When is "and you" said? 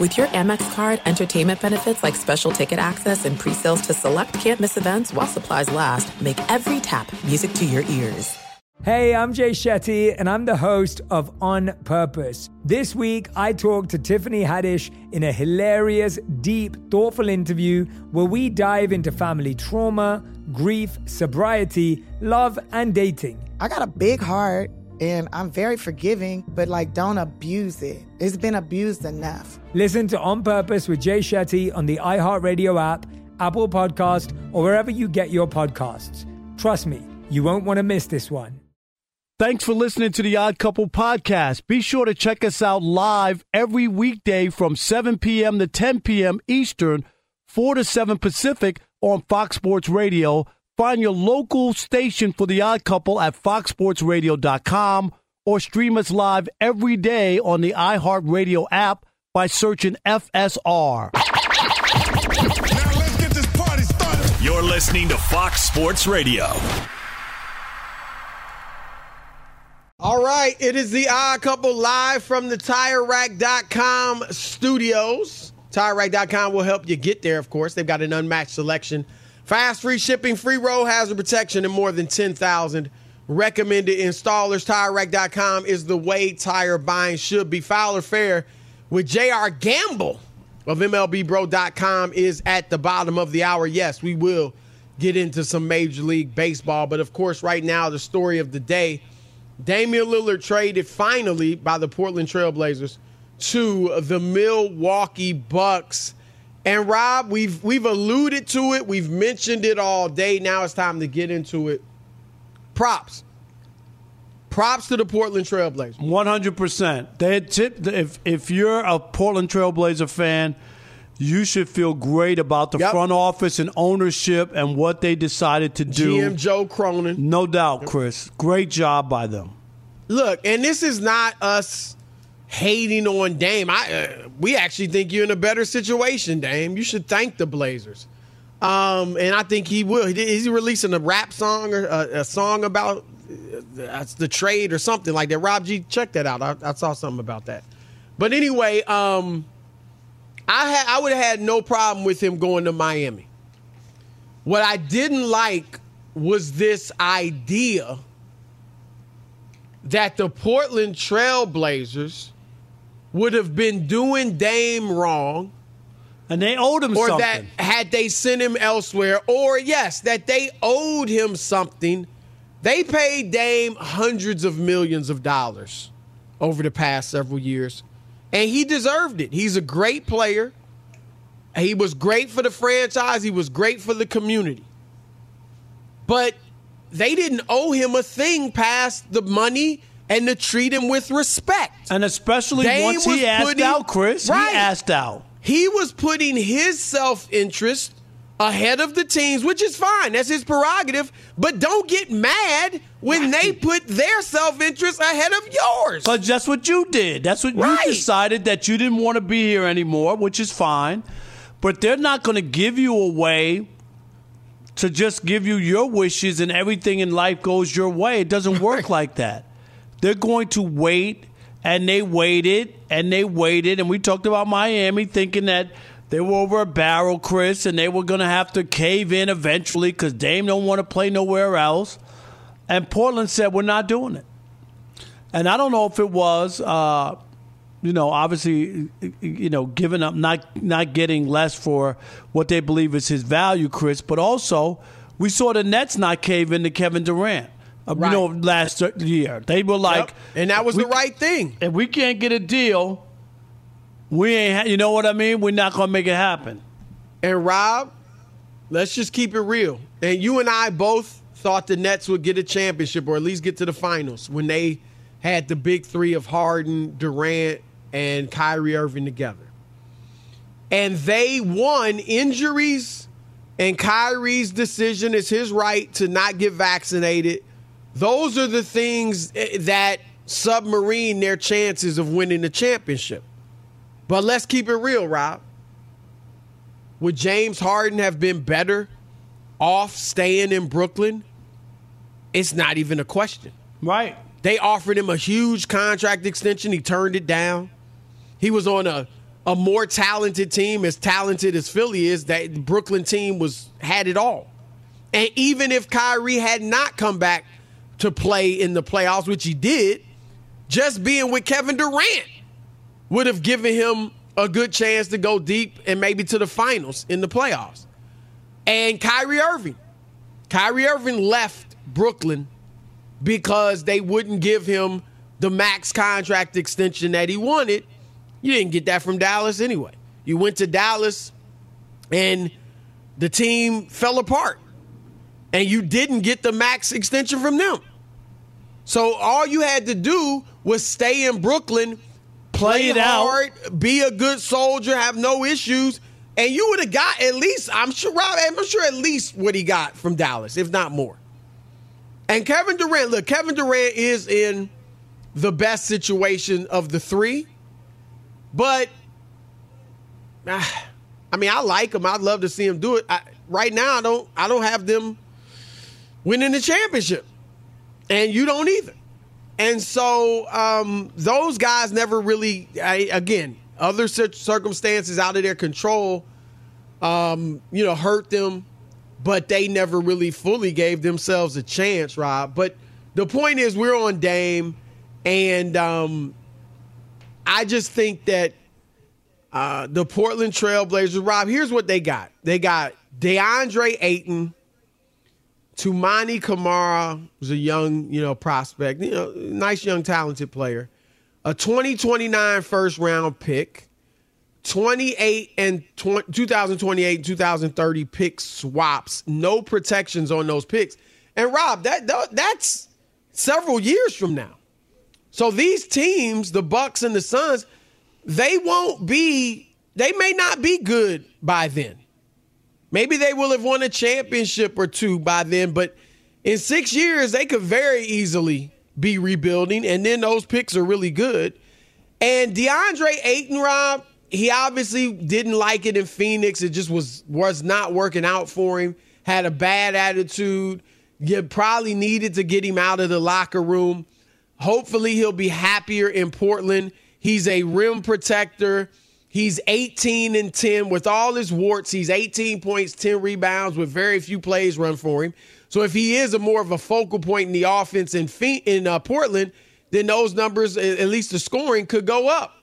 260.02-260.40, 335.52-335.82, 346.36-346.66, 368.10-368.44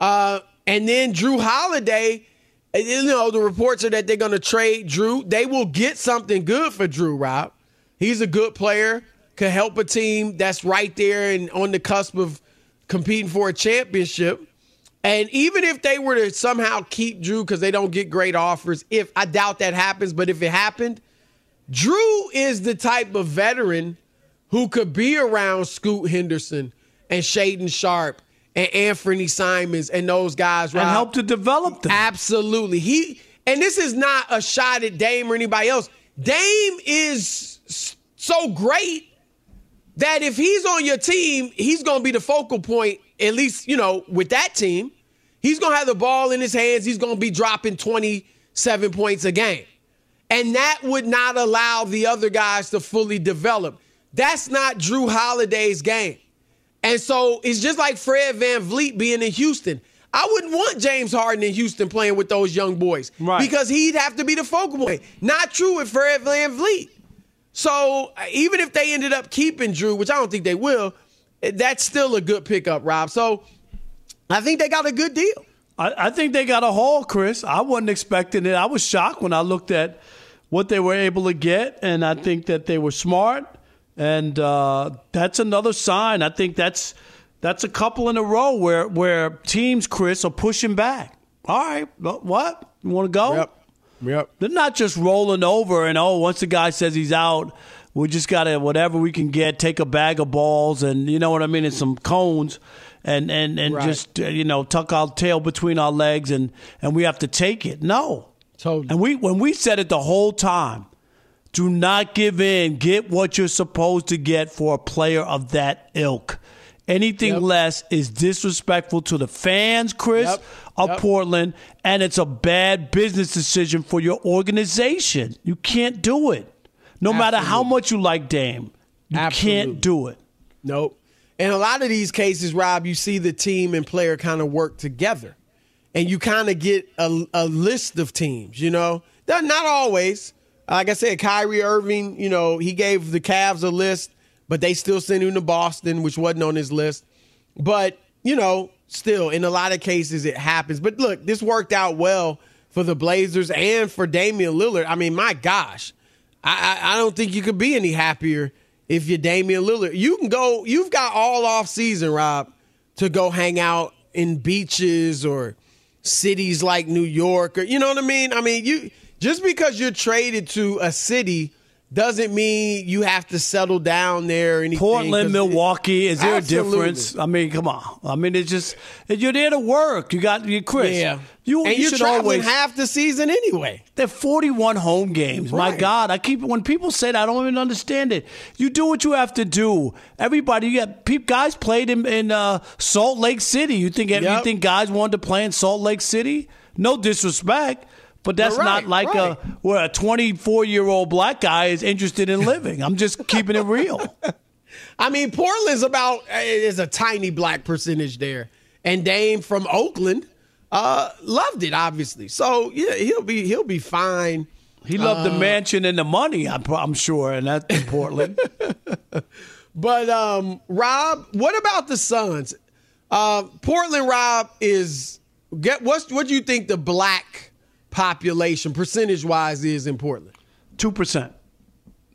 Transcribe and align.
Uh, 0.00 0.40
and 0.66 0.88
then 0.88 1.12
Jrue 1.12 1.40
Holiday, 1.40 2.26
you 2.74 3.04
know, 3.04 3.30
the 3.30 3.40
reports 3.40 3.84
are 3.84 3.90
that 3.90 4.06
they're 4.06 4.16
going 4.16 4.32
to 4.32 4.38
trade 4.38 4.88
Jrue. 4.88 5.28
They 5.28 5.46
will 5.46 5.66
get 5.66 5.98
something 5.98 6.44
good 6.44 6.72
for 6.72 6.86
Jrue. 6.86 7.20
Rob. 7.20 7.52
He's 7.98 8.20
a 8.20 8.26
good 8.26 8.54
player 8.54 9.02
could 9.38 9.50
help 9.50 9.78
a 9.78 9.84
team 9.84 10.36
that's 10.36 10.64
right 10.64 10.94
there 10.96 11.30
and 11.30 11.48
on 11.50 11.70
the 11.70 11.78
cusp 11.78 12.16
of 12.16 12.42
competing 12.88 13.28
for 13.28 13.48
a 13.48 13.52
championship. 13.52 14.47
And 15.04 15.30
even 15.30 15.64
if 15.64 15.82
they 15.82 15.98
were 15.98 16.16
to 16.16 16.30
somehow 16.30 16.84
keep 16.88 17.22
Jrue 17.22 17.42
because 17.42 17.60
they 17.60 17.70
don't 17.70 17.90
get 17.90 18.10
great 18.10 18.34
offers, 18.34 18.84
if 18.90 19.12
I 19.14 19.24
doubt 19.24 19.60
that 19.60 19.74
happens, 19.74 20.12
but 20.12 20.28
if 20.28 20.42
it 20.42 20.50
happened, 20.50 21.00
Jrue 21.70 22.22
is 22.32 22.62
the 22.62 22.74
type 22.74 23.14
of 23.14 23.26
veteran 23.26 23.96
who 24.48 24.68
could 24.68 24.92
be 24.92 25.16
around 25.16 25.66
Scoot 25.66 26.10
Henderson 26.10 26.72
and 27.10 27.22
Shaedon 27.22 27.72
Sharpe 27.72 28.22
and 28.56 28.74
Anthony 28.74 29.28
Simons 29.28 29.90
and 29.90 30.08
those 30.08 30.34
guys, 30.34 30.74
right? 30.74 30.82
And 30.82 30.90
help 30.90 31.12
to 31.14 31.22
develop 31.22 31.82
them. 31.82 31.92
Absolutely. 31.92 32.80
He 32.80 33.20
and 33.46 33.62
this 33.62 33.78
is 33.78 33.94
not 33.94 34.26
a 34.30 34.42
shot 34.42 34.82
at 34.82 34.98
Dame 34.98 35.30
or 35.30 35.34
anybody 35.34 35.68
else. 35.68 35.88
Dame 36.20 36.78
is 36.84 37.60
so 38.16 38.48
great 38.48 39.08
that 39.96 40.22
if 40.22 40.36
he's 40.36 40.64
on 40.66 40.84
your 40.84 40.98
team, 40.98 41.50
he's 41.54 41.82
going 41.82 42.00
to 42.00 42.04
be 42.04 42.10
the 42.10 42.20
focal 42.20 42.60
point, 42.60 43.00
at 43.20 43.34
least, 43.34 43.68
you 43.68 43.76
know, 43.76 44.04
with 44.08 44.30
that 44.30 44.54
team. 44.54 44.92
He's 45.40 45.58
going 45.58 45.72
to 45.72 45.76
have 45.76 45.86
the 45.86 45.94
ball 45.94 46.32
in 46.32 46.40
his 46.40 46.52
hands. 46.52 46.84
He's 46.84 46.98
going 46.98 47.14
to 47.14 47.20
be 47.20 47.30
dropping 47.30 47.76
27 47.76 48.90
points 48.90 49.24
a 49.24 49.32
game. 49.32 49.64
And 50.30 50.54
that 50.54 50.80
would 50.82 51.06
not 51.06 51.36
allow 51.36 51.84
the 51.84 52.06
other 52.06 52.28
guys 52.28 52.70
to 52.70 52.80
fully 52.80 53.18
develop. 53.18 53.80
That's 54.12 54.48
not 54.48 54.78
Jrue 54.78 55.08
Holiday's 55.08 55.80
game. 55.82 56.18
And 56.82 57.00
so 57.00 57.40
it's 57.42 57.60
just 57.60 57.78
like 57.78 57.96
Fred 57.96 58.36
VanVleet 58.36 58.98
being 58.98 59.22
in 59.22 59.32
Houston. 59.32 59.80
I 60.12 60.26
wouldn't 60.32 60.52
want 60.52 60.78
James 60.78 61.12
Harden 61.12 61.42
in 61.44 61.52
Houston 61.52 61.88
playing 61.88 62.16
with 62.16 62.28
those 62.28 62.54
young 62.54 62.76
boys 62.76 63.12
right. 63.18 63.40
because 63.40 63.68
he'd 63.68 63.94
have 63.94 64.16
to 64.16 64.24
be 64.24 64.34
the 64.34 64.44
focal 64.44 64.78
point. 64.78 65.02
Not 65.20 65.50
true 65.52 65.76
with 65.76 65.90
Fred 65.90 66.22
VanVleet. 66.22 66.88
So 67.52 68.12
even 68.32 68.60
if 68.60 68.72
they 68.72 68.94
ended 68.94 69.12
up 69.12 69.30
keeping 69.30 69.72
Jrue, 69.72 69.98
which 69.98 70.10
I 70.10 70.14
don't 70.14 70.30
think 70.30 70.44
they 70.44 70.54
will, 70.54 70.94
that's 71.40 71.84
still 71.84 72.16
a 72.16 72.20
good 72.20 72.44
pickup, 72.44 72.84
Rob. 72.84 73.10
So 73.10 73.42
I 74.30 74.40
think 74.40 74.60
they 74.60 74.68
got 74.68 74.86
a 74.86 74.92
good 74.92 75.14
deal. 75.14 75.44
I, 75.78 75.94
I 75.96 76.10
think 76.10 76.32
they 76.32 76.44
got 76.44 76.64
a 76.64 76.72
haul, 76.72 77.04
Chris. 77.04 77.44
I 77.44 77.60
wasn't 77.60 77.90
expecting 77.90 78.46
it. 78.46 78.54
I 78.54 78.66
was 78.66 78.84
shocked 78.84 79.22
when 79.22 79.32
I 79.32 79.40
looked 79.40 79.70
at 79.70 80.00
what 80.50 80.68
they 80.68 80.80
were 80.80 80.94
able 80.94 81.24
to 81.24 81.34
get, 81.34 81.78
and 81.82 82.04
I 82.04 82.14
think 82.14 82.46
that 82.46 82.66
they 82.66 82.78
were 82.78 82.90
smart. 82.90 83.46
And 83.96 84.38
uh, 84.38 84.90
that's 85.12 85.38
another 85.38 85.72
sign. 85.72 86.22
I 86.22 86.30
think 86.30 86.56
that's 86.56 86.94
that's 87.40 87.64
a 87.64 87.68
couple 87.68 88.08
in 88.08 88.16
a 88.16 88.22
row 88.22 88.56
where 88.56 88.88
where 88.88 89.30
teams, 89.30 89.86
Chris, 89.86 90.24
are 90.24 90.30
pushing 90.30 90.74
back. 90.74 91.18
All 91.44 91.58
right, 91.58 91.88
what 91.98 92.70
you 92.82 92.90
want 92.90 93.06
to 93.06 93.16
go? 93.16 93.34
Yep. 93.34 93.54
Yep. 94.00 94.30
They're 94.38 94.48
not 94.50 94.76
just 94.76 94.96
rolling 94.96 95.42
over 95.42 95.86
and 95.86 95.98
oh, 95.98 96.18
once 96.18 96.40
the 96.40 96.46
guy 96.46 96.70
says 96.70 96.94
he's 96.94 97.12
out, 97.12 97.56
We 97.98 98.06
just 98.08 98.28
got 98.28 98.44
to 98.44 98.58
whatever 98.58 98.96
we 98.96 99.10
can 99.10 99.30
get, 99.30 99.58
take 99.58 99.80
a 99.80 99.84
bag 99.84 100.20
of 100.20 100.30
balls 100.30 100.82
and 100.84 101.10
you 101.10 101.18
know 101.18 101.30
what 101.30 101.42
I 101.42 101.48
mean, 101.48 101.64
and 101.64 101.74
some 101.74 101.96
cones, 101.96 102.60
and 103.02 103.28
and 103.30 103.58
and 103.58 103.74
Right. 103.74 103.84
just 103.84 104.20
uh, 104.20 104.28
you 104.28 104.44
know 104.44 104.62
tuck 104.62 104.92
our 104.92 105.10
tail 105.10 105.40
between 105.40 105.78
our 105.80 105.90
legs 105.90 106.30
and 106.30 106.52
and 106.80 106.94
we 106.94 107.02
have 107.02 107.18
to 107.18 107.26
take 107.26 107.66
it. 107.66 107.82
No, 107.82 108.28
Totally. 108.56 108.86
and 108.90 109.00
we 109.00 109.16
when 109.16 109.38
we 109.40 109.52
said 109.52 109.80
it 109.80 109.88
the 109.88 109.98
whole 109.98 110.30
time, 110.32 110.86
do 111.52 111.68
not 111.68 112.14
give 112.14 112.40
in. 112.40 112.76
Get 112.76 113.10
what 113.10 113.36
you're 113.36 113.48
supposed 113.48 114.06
to 114.08 114.16
get 114.16 114.52
for 114.52 114.74
a 114.74 114.78
player 114.78 115.22
of 115.22 115.50
that 115.52 115.90
ilk. 115.94 116.38
Anything 116.86 117.34
Yep. 117.34 117.42
less 117.42 117.84
is 117.90 118.08
disrespectful 118.10 119.02
to 119.02 119.18
the 119.18 119.26
fans, 119.28 119.92
Chris, 119.92 120.26
Yep. 120.30 120.42
of 120.76 120.88
Yep. 120.90 120.98
Portland, 121.00 121.52
and 121.84 122.02
it's 122.02 122.16
a 122.16 122.24
bad 122.24 122.90
business 122.92 123.32
decision 123.32 123.82
for 123.82 124.00
your 124.00 124.20
organization. 124.24 125.34
You 125.42 125.56
can't 125.56 126.00
do 126.00 126.30
it. 126.30 126.50
No 127.00 127.12
matter 127.12 127.38
how 127.38 127.62
much 127.62 127.90
you 127.90 128.00
like 128.00 128.28
Dame, 128.28 128.72
you 129.08 129.18
Absolutely. 129.18 129.64
can't 129.64 129.80
do 129.80 130.08
it. 130.08 130.18
Nope. 130.64 131.00
In 131.38 131.50
a 131.50 131.56
lot 131.56 131.82
of 131.82 131.88
these 131.88 132.10
cases, 132.10 132.52
Rob, 132.52 132.84
you 132.84 132.94
see 132.94 133.18
the 133.18 133.32
team 133.32 133.74
and 133.74 133.86
player 133.86 134.16
kind 134.16 134.40
of 134.40 134.52
work 134.52 134.76
together. 134.76 135.36
And 135.94 136.10
you 136.10 136.18
kind 136.18 136.50
of 136.50 136.58
get 136.58 136.88
a, 136.98 137.26
a 137.32 137.46
list 137.46 137.98
of 137.98 138.12
teams, 138.12 138.60
you 138.60 138.70
know? 138.70 139.02
Not, 139.26 139.44
not 139.44 139.64
always. 139.64 140.32
Like 140.68 140.88
I 140.88 140.92
said, 140.92 141.18
Kyrie 141.18 141.62
Irving, 141.62 142.20
you 142.20 142.28
know, 142.28 142.58
he 142.58 142.72
gave 142.72 143.10
the 143.10 143.20
Cavs 143.20 143.62
a 143.62 143.68
list, 143.68 144.12
but 144.48 144.60
they 144.60 144.74
still 144.74 145.00
sent 145.00 145.22
him 145.22 145.34
to 145.34 145.40
Boston, 145.40 146.02
which 146.02 146.18
wasn't 146.18 146.42
on 146.42 146.56
his 146.56 146.70
list. 146.70 147.04
But, 147.56 147.98
you 148.22 148.36
know, 148.36 148.70
still, 148.88 149.30
in 149.30 149.44
a 149.44 149.50
lot 149.50 149.72
of 149.72 149.80
cases, 149.80 150.24
it 150.24 150.36
happens. 150.36 150.80
But 150.80 150.98
look, 150.98 151.24
this 151.24 151.42
worked 151.42 151.72
out 151.72 151.96
well 151.96 152.40
for 152.70 152.82
the 152.82 152.94
Blazers 152.94 153.50
and 153.50 153.90
for 153.90 154.06
Damian 154.06 154.54
Lillard. 154.54 154.84
I 154.86 154.94
mean, 154.94 155.14
my 155.14 155.32
gosh, 155.32 155.92
I, 156.48 156.78
I, 156.80 156.94
I 156.94 156.96
don't 156.96 157.14
think 157.14 157.34
you 157.34 157.42
could 157.42 157.58
be 157.58 157.76
any 157.76 157.92
happier 157.92 158.52
if 158.88 159.06
you're 159.06 159.18
Damian 159.18 159.64
Lillard. 159.64 159.94
You 159.94 160.16
can 160.16 160.30
go, 160.30 160.64
you've 160.64 160.90
got 160.90 161.12
all 161.12 161.44
off 161.44 161.68
season, 161.68 162.10
Rob, 162.10 162.50
to 162.96 163.10
go 163.10 163.30
hang 163.30 163.60
out 163.60 163.94
in 164.14 164.38
beaches 164.38 165.26
or 165.26 165.56
cities 166.02 166.62
like 166.62 166.86
New 166.86 167.02
York 167.02 167.58
or 167.58 167.62
you 167.62 167.78
know 167.78 167.88
what 167.88 167.98
I 167.98 168.06
mean? 168.06 168.32
I 168.32 168.40
mean, 168.40 168.64
you 168.64 168.90
just 169.20 169.42
because 169.42 169.78
you're 169.78 169.90
traded 169.90 170.48
to 170.50 170.78
a 170.80 170.90
city 170.90 171.52
doesn't 171.92 172.34
mean 172.34 172.86
you 172.86 173.02
have 173.02 173.26
to 173.28 173.38
settle 173.38 173.78
down 173.78 174.26
there 174.26 174.60
or 174.60 174.62
anything. 174.62 174.78
Portland, 174.78 175.32
Milwaukee, 175.32 176.06
is 176.06 176.20
there 176.20 176.34
Absolutely. 176.34 176.70
a 176.70 176.82
difference? 176.82 177.16
I 177.16 177.26
mean, 177.26 177.50
come 177.50 177.66
on. 177.66 178.00
I 178.04 178.14
mean, 178.14 178.34
it's 178.34 178.50
just 178.50 178.76
you're 179.08 179.32
there 179.32 179.50
to 179.50 179.58
work. 179.58 180.12
You 180.12 180.20
got 180.20 180.44
you, 180.44 180.62
Chris. 180.62 180.96
Yeah. 180.96 181.20
You, 181.44 181.64
and 181.64 181.74
you 181.74 181.84
you're 181.84 181.92
should 181.92 182.02
always 182.02 182.44
half 182.44 182.76
the 182.76 182.86
season 182.86 183.30
anyway. 183.30 183.82
They're 183.94 184.06
41 184.06 184.76
home 184.76 185.14
games. 185.14 185.50
My 185.50 185.74
God, 185.74 186.10
I 186.10 186.18
keep 186.18 186.42
when 186.42 186.62
people 186.62 186.90
say 186.90 187.10
that, 187.10 187.22
I 187.22 187.24
don't 187.24 187.42
even 187.42 187.56
understand 187.56 188.12
it. 188.12 188.26
You 188.58 188.68
do 188.68 188.84
what 188.84 189.02
you 189.02 189.12
have 189.12 189.32
to 189.34 189.46
do. 189.46 189.94
Everybody, 190.18 190.66
you 190.66 190.84
got 190.84 191.26
guys 191.26 191.56
played 191.56 191.88
in, 191.88 192.04
in 192.04 192.30
uh, 192.30 192.62
Salt 192.76 193.18
Lake 193.18 193.40
City. 193.40 193.76
You 193.76 193.88
think 193.88 194.10
you 194.10 194.42
think 194.42 194.60
guys 194.60 194.90
wanted 194.90 195.12
to 195.12 195.26
play 195.26 195.42
in 195.42 195.52
Salt 195.52 195.80
Lake 195.80 196.02
City? 196.02 196.50
No 196.76 196.98
disrespect, 196.98 197.86
but 198.22 198.36
that's 198.36 198.56
Right, 198.56 198.64
not 198.64 198.86
like 198.86 199.08
right. 199.14 199.32
a 199.32 199.58
where 199.62 199.84
a 199.84 199.88
24 199.88 200.64
year 200.64 200.86
old 200.86 201.08
black 201.10 201.40
guy 201.40 201.66
is 201.66 201.82
interested 201.82 202.28
in 202.28 202.40
living. 202.44 202.82
I'm 202.82 202.96
just 202.96 203.26
keeping 203.26 203.56
it 203.56 203.64
real. 203.64 204.16
I 204.98 205.10
mean, 205.10 205.30
Portland's 205.30 205.82
about 205.82 206.20
is 206.30 206.78
a 206.78 206.86
tiny 206.86 207.30
black 207.30 207.64
percentage 207.64 208.18
there, 208.18 208.50
and 208.84 209.04
Dame 209.04 209.40
from 209.40 209.66
Oakland 209.72 210.26
uh, 210.70 211.10
loved 211.22 211.62
it, 211.62 211.72
obviously. 211.72 212.28
So 212.28 212.70
yeah, 212.74 212.94
he'll 212.94 213.22
be 213.22 213.46
he'll 213.46 213.64
be 213.64 213.78
fine. 213.78 214.46
He 214.84 214.96
loved 214.98 215.20
Uh, 215.26 215.32
the 215.32 215.38
mansion 215.38 215.84
and 215.84 215.98
the 215.98 216.04
money. 216.04 216.48
I'm, 216.48 216.62
I'm 216.68 216.94
sure, 216.94 217.32
and 217.32 217.46
that's 217.46 217.64
in 217.74 217.84
Portland. 217.86 218.38
But 219.74 220.08
um, 220.08 220.60
Rob, 220.66 221.26
what 221.32 221.56
about 221.56 221.86
the 221.86 221.96
Suns? 221.96 222.52
Uh, 223.12 223.44
Portland, 223.62 224.08
Rob 224.08 224.50
is 224.60 225.20
get 225.60 225.82
what's 225.82 226.10
what 226.10 226.26
do 226.26 226.34
you 226.34 226.40
think 226.40 226.66
the 226.68 226.76
black 226.76 227.52
population 227.90 228.72
percentage 228.72 229.24
wise 229.24 229.64
is 229.64 229.86
in 229.86 229.98
Portland? 229.98 230.34
Two 230.76 230.92
percent. 230.92 231.32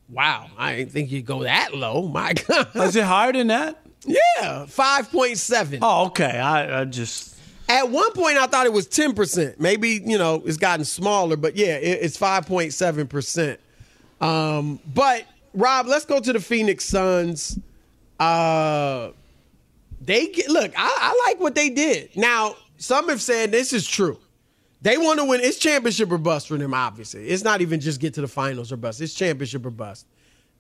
Wow, 0.10 0.48
I 0.58 0.76
didn't 0.76 0.92
think 0.92 1.12
you'd 1.12 1.26
go 1.26 1.44
that 1.44 1.74
low. 1.74 2.08
My 2.08 2.34
God, 2.48 2.68
Is 2.76 2.96
it 2.96 3.04
higher 3.04 3.34
than 3.34 3.48
that? 3.48 3.80
yeah, 4.06 4.66
five 4.66 5.12
point 5.12 5.38
seven. 5.38 5.80
Oh, 5.82 6.06
okay. 6.08 6.40
I, 6.40 6.82
I 6.82 6.86
just. 6.86 7.32
At 7.70 7.90
one 7.90 8.12
point, 8.12 8.38
I 8.38 8.46
thought 8.48 8.66
it 8.66 8.74
was 8.74 8.90
10%. 8.90 9.58
Maybe, 9.58 10.02
you 10.06 10.18
know, 10.18 10.44
it's 10.46 10.58
gotten 10.58 10.84
smaller, 10.84 11.38
but 11.38 11.56
yeah, 11.56 11.78
it, 11.78 12.00
it's 12.02 12.18
5.7%. 12.18 13.58
Um, 14.20 14.80
but, 14.94 15.24
Rob, 15.54 15.88
let's 15.88 16.04
go 16.06 16.20
to 16.20 16.34
the 16.34 16.42
Phoenix 16.42 16.84
Suns. 16.84 17.58
Uh, 18.20 19.12
they 20.02 20.28
get, 20.28 20.50
look, 20.50 20.74
I, 20.78 20.94
I 21.00 21.30
like 21.30 21.40
what 21.40 21.56
they 21.56 21.70
did. 21.70 22.16
Now, 22.18 22.56
some 22.78 23.08
have 23.08 23.22
said 23.22 23.52
this 23.52 23.72
is 23.72 23.88
true. 23.88 24.20
They 24.84 24.98
want 24.98 25.20
to 25.20 25.26
win. 25.26 25.40
It's 25.42 25.58
championship 25.58 26.12
or 26.12 26.18
bust 26.18 26.50
for 26.50 26.58
them, 26.58 26.74
obviously. 26.74 27.30
It's 27.30 27.44
not 27.44 27.62
even 27.62 27.80
just 27.80 28.02
get 28.02 28.14
to 28.16 28.22
the 28.22 28.28
finals 28.28 28.70
or 28.72 28.78
bust. 28.78 29.00
It's 29.00 29.14
championship 29.14 29.66
or 29.66 29.70
bust. 29.72 30.06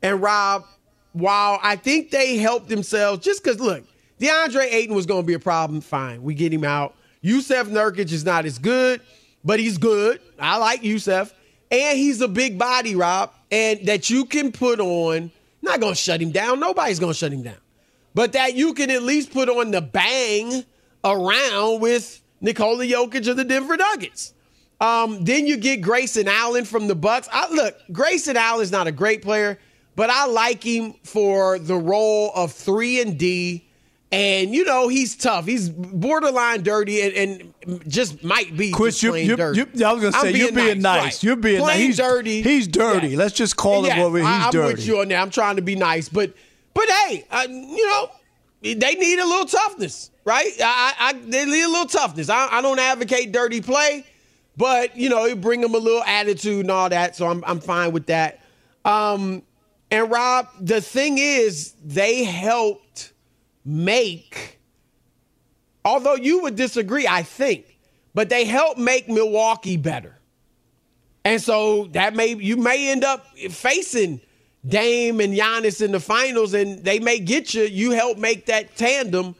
And 0.01 0.21
Rob, 0.21 0.65
while 1.11 1.59
I 1.61 1.75
think 1.75 2.09
they 2.09 2.37
helped 2.37 2.69
themselves, 2.69 3.23
just 3.23 3.43
because, 3.43 3.59
look, 3.59 3.83
DeAndre 4.19 4.71
Ayton 4.71 4.95
was 4.95 5.05
going 5.05 5.23
to 5.23 5.27
be 5.27 5.33
a 5.33 5.39
problem. 5.39 5.81
Fine. 5.81 6.23
We 6.23 6.35
get 6.35 6.53
him 6.53 6.63
out. 6.63 6.95
Jusuf 7.21 7.65
Nurkic 7.65 8.13
is 8.13 8.23
not 8.23 8.45
as 8.45 8.59
good, 8.59 9.01
but 9.43 9.59
he's 9.59 9.77
good. 9.77 10.21
I 10.39 10.57
like 10.57 10.81
Jusuf. 10.81 11.33
And 11.69 11.97
he's 11.97 12.21
a 12.21 12.27
big 12.29 12.57
body, 12.57 12.95
Rob, 12.95 13.33
and 13.51 13.85
that 13.87 14.09
you 14.09 14.23
can 14.23 14.53
put 14.53 14.79
on. 14.79 15.31
Not 15.61 15.81
going 15.81 15.93
to 15.93 15.99
shut 15.99 16.21
him 16.21 16.31
down. 16.31 16.61
Nobody's 16.61 16.99
going 16.99 17.11
to 17.11 17.17
shut 17.17 17.33
him 17.33 17.43
down. 17.43 17.57
But 18.13 18.33
that 18.33 18.53
you 18.55 18.73
can 18.73 18.89
at 18.89 19.03
least 19.03 19.33
put 19.33 19.49
on 19.49 19.71
the 19.71 19.81
bang 19.81 20.63
around 21.03 21.81
with 21.81 22.21
Nikola 22.43 22.85
Jokic 22.85 23.27
of 23.27 23.37
the 23.37 23.43
Denver 23.43 23.75
Nuggets. 23.77 24.33
Um, 24.79 25.23
then 25.23 25.47
you 25.47 25.57
get 25.57 25.77
Grayson 25.81 26.27
Allen 26.27 26.65
from 26.65 26.87
the 26.87 26.95
Bucks. 26.95 27.27
I, 27.31 27.49
look, 27.51 27.75
Grayson 27.91 28.35
Allen's 28.37 28.71
not 28.71 28.85
a 28.85 28.91
great 28.91 29.21
player, 29.21 29.57
but 29.95 30.09
I 30.09 30.25
like 30.27 30.61
him 30.61 30.93
for 31.03 31.57
the 31.57 31.75
role 31.75 32.31
of 32.35 32.51
three 32.51 33.01
and 33.01 33.17
D. 33.17 33.65
And 34.11 34.53
you 34.53 34.63
know 34.63 34.89
he's 34.89 35.15
tough. 35.15 35.47
He's 35.47 35.69
borderline 35.71 36.61
dirty, 36.61 37.01
and, 37.01 37.53
and 37.65 37.89
just 37.89 38.23
might 38.23 38.55
be 38.55 38.71
Chris, 38.71 39.01
you, 39.01 39.15
you, 39.15 39.35
dirty. 39.35 39.59
you, 39.73 39.85
I 39.85 39.91
was 39.93 40.03
gonna 40.03 40.15
I'm 40.15 40.21
say 40.21 40.33
you're 40.33 40.51
being 40.51 40.81
nice. 40.83 41.01
right. 41.03 41.23
You're 41.23 41.35
being 41.35 41.57
nice. 41.61 41.65
Plain 41.73 41.79
He's 41.87 41.97
dirty. 41.97 42.41
He's 42.43 42.67
dirty. 42.67 43.07
Yeah. 43.07 43.17
Let's 43.17 43.33
just 43.33 43.55
call 43.57 43.87
Yeah, 43.87 44.05
it 44.05 44.11
what 44.11 44.17
he's 44.17 44.25
I, 44.27 44.45
I'm 44.45 44.51
dirty. 44.51 44.73
with 44.75 44.85
you 44.85 44.99
on 44.99 45.07
that. 45.07 45.15
I'm 45.19 45.31
trying 45.31 45.55
to 45.55 45.63
be 45.63 45.75
nice, 45.75 46.09
but 46.09 46.31
but 46.75 46.87
hey, 46.89 47.25
uh, 47.31 47.47
you 47.49 47.87
know, 47.87 48.11
they 48.63 48.95
need 48.95 49.19
a 49.19 49.25
little 49.25 49.45
toughness, 49.45 50.09
right? 50.23 50.51
I, 50.63 50.93
I, 50.97 51.13
they 51.13 51.45
need 51.45 51.63
a 51.63 51.67
little 51.67 51.85
toughness. 51.85 52.29
I, 52.29 52.47
I 52.49 52.61
don't 52.61 52.79
advocate 52.79 53.33
dirty 53.33 53.59
play, 53.61 54.05
but 54.55 54.95
you 54.95 55.09
know, 55.09 55.25
it 55.25 55.41
bring 55.41 55.59
them 55.59 55.75
a 55.75 55.77
little 55.77 56.03
attitude 56.03 56.61
and 56.61 56.71
all 56.71 56.89
that. 56.89 57.15
So 57.15 57.27
I'm 57.27 57.43
I'm 57.45 57.59
fine 57.59 57.91
with 57.91 58.05
that. 58.07 58.41
Um, 58.85 59.43
and 59.91 60.09
Rob, 60.09 60.47
the 60.59 60.81
thing 60.81 61.17
is, 61.17 61.73
they 61.83 62.23
helped 62.23 63.13
make. 63.65 64.59
Although 65.85 66.15
you 66.15 66.43
would 66.43 66.55
disagree, 66.55 67.05
I 67.05 67.23
think, 67.23 67.77
but 68.13 68.29
they 68.29 68.45
helped 68.45 68.79
make 68.79 69.09
Milwaukee 69.09 69.75
better. 69.75 70.17
And 71.25 71.41
so 71.41 71.85
that 71.91 72.15
may 72.15 72.35
you 72.35 72.55
may 72.55 72.91
end 72.91 73.03
up 73.03 73.25
facing 73.37 74.21
Dame 74.65 75.19
and 75.19 75.33
Giannis 75.33 75.81
in 75.83 75.91
the 75.91 75.99
finals, 75.99 76.53
and 76.53 76.83
they 76.83 76.99
may 76.99 77.19
get 77.19 77.53
you. 77.53 77.63
You 77.63 77.91
help 77.91 78.17
make 78.17 78.45
that 78.45 78.75
tandem, 78.77 79.35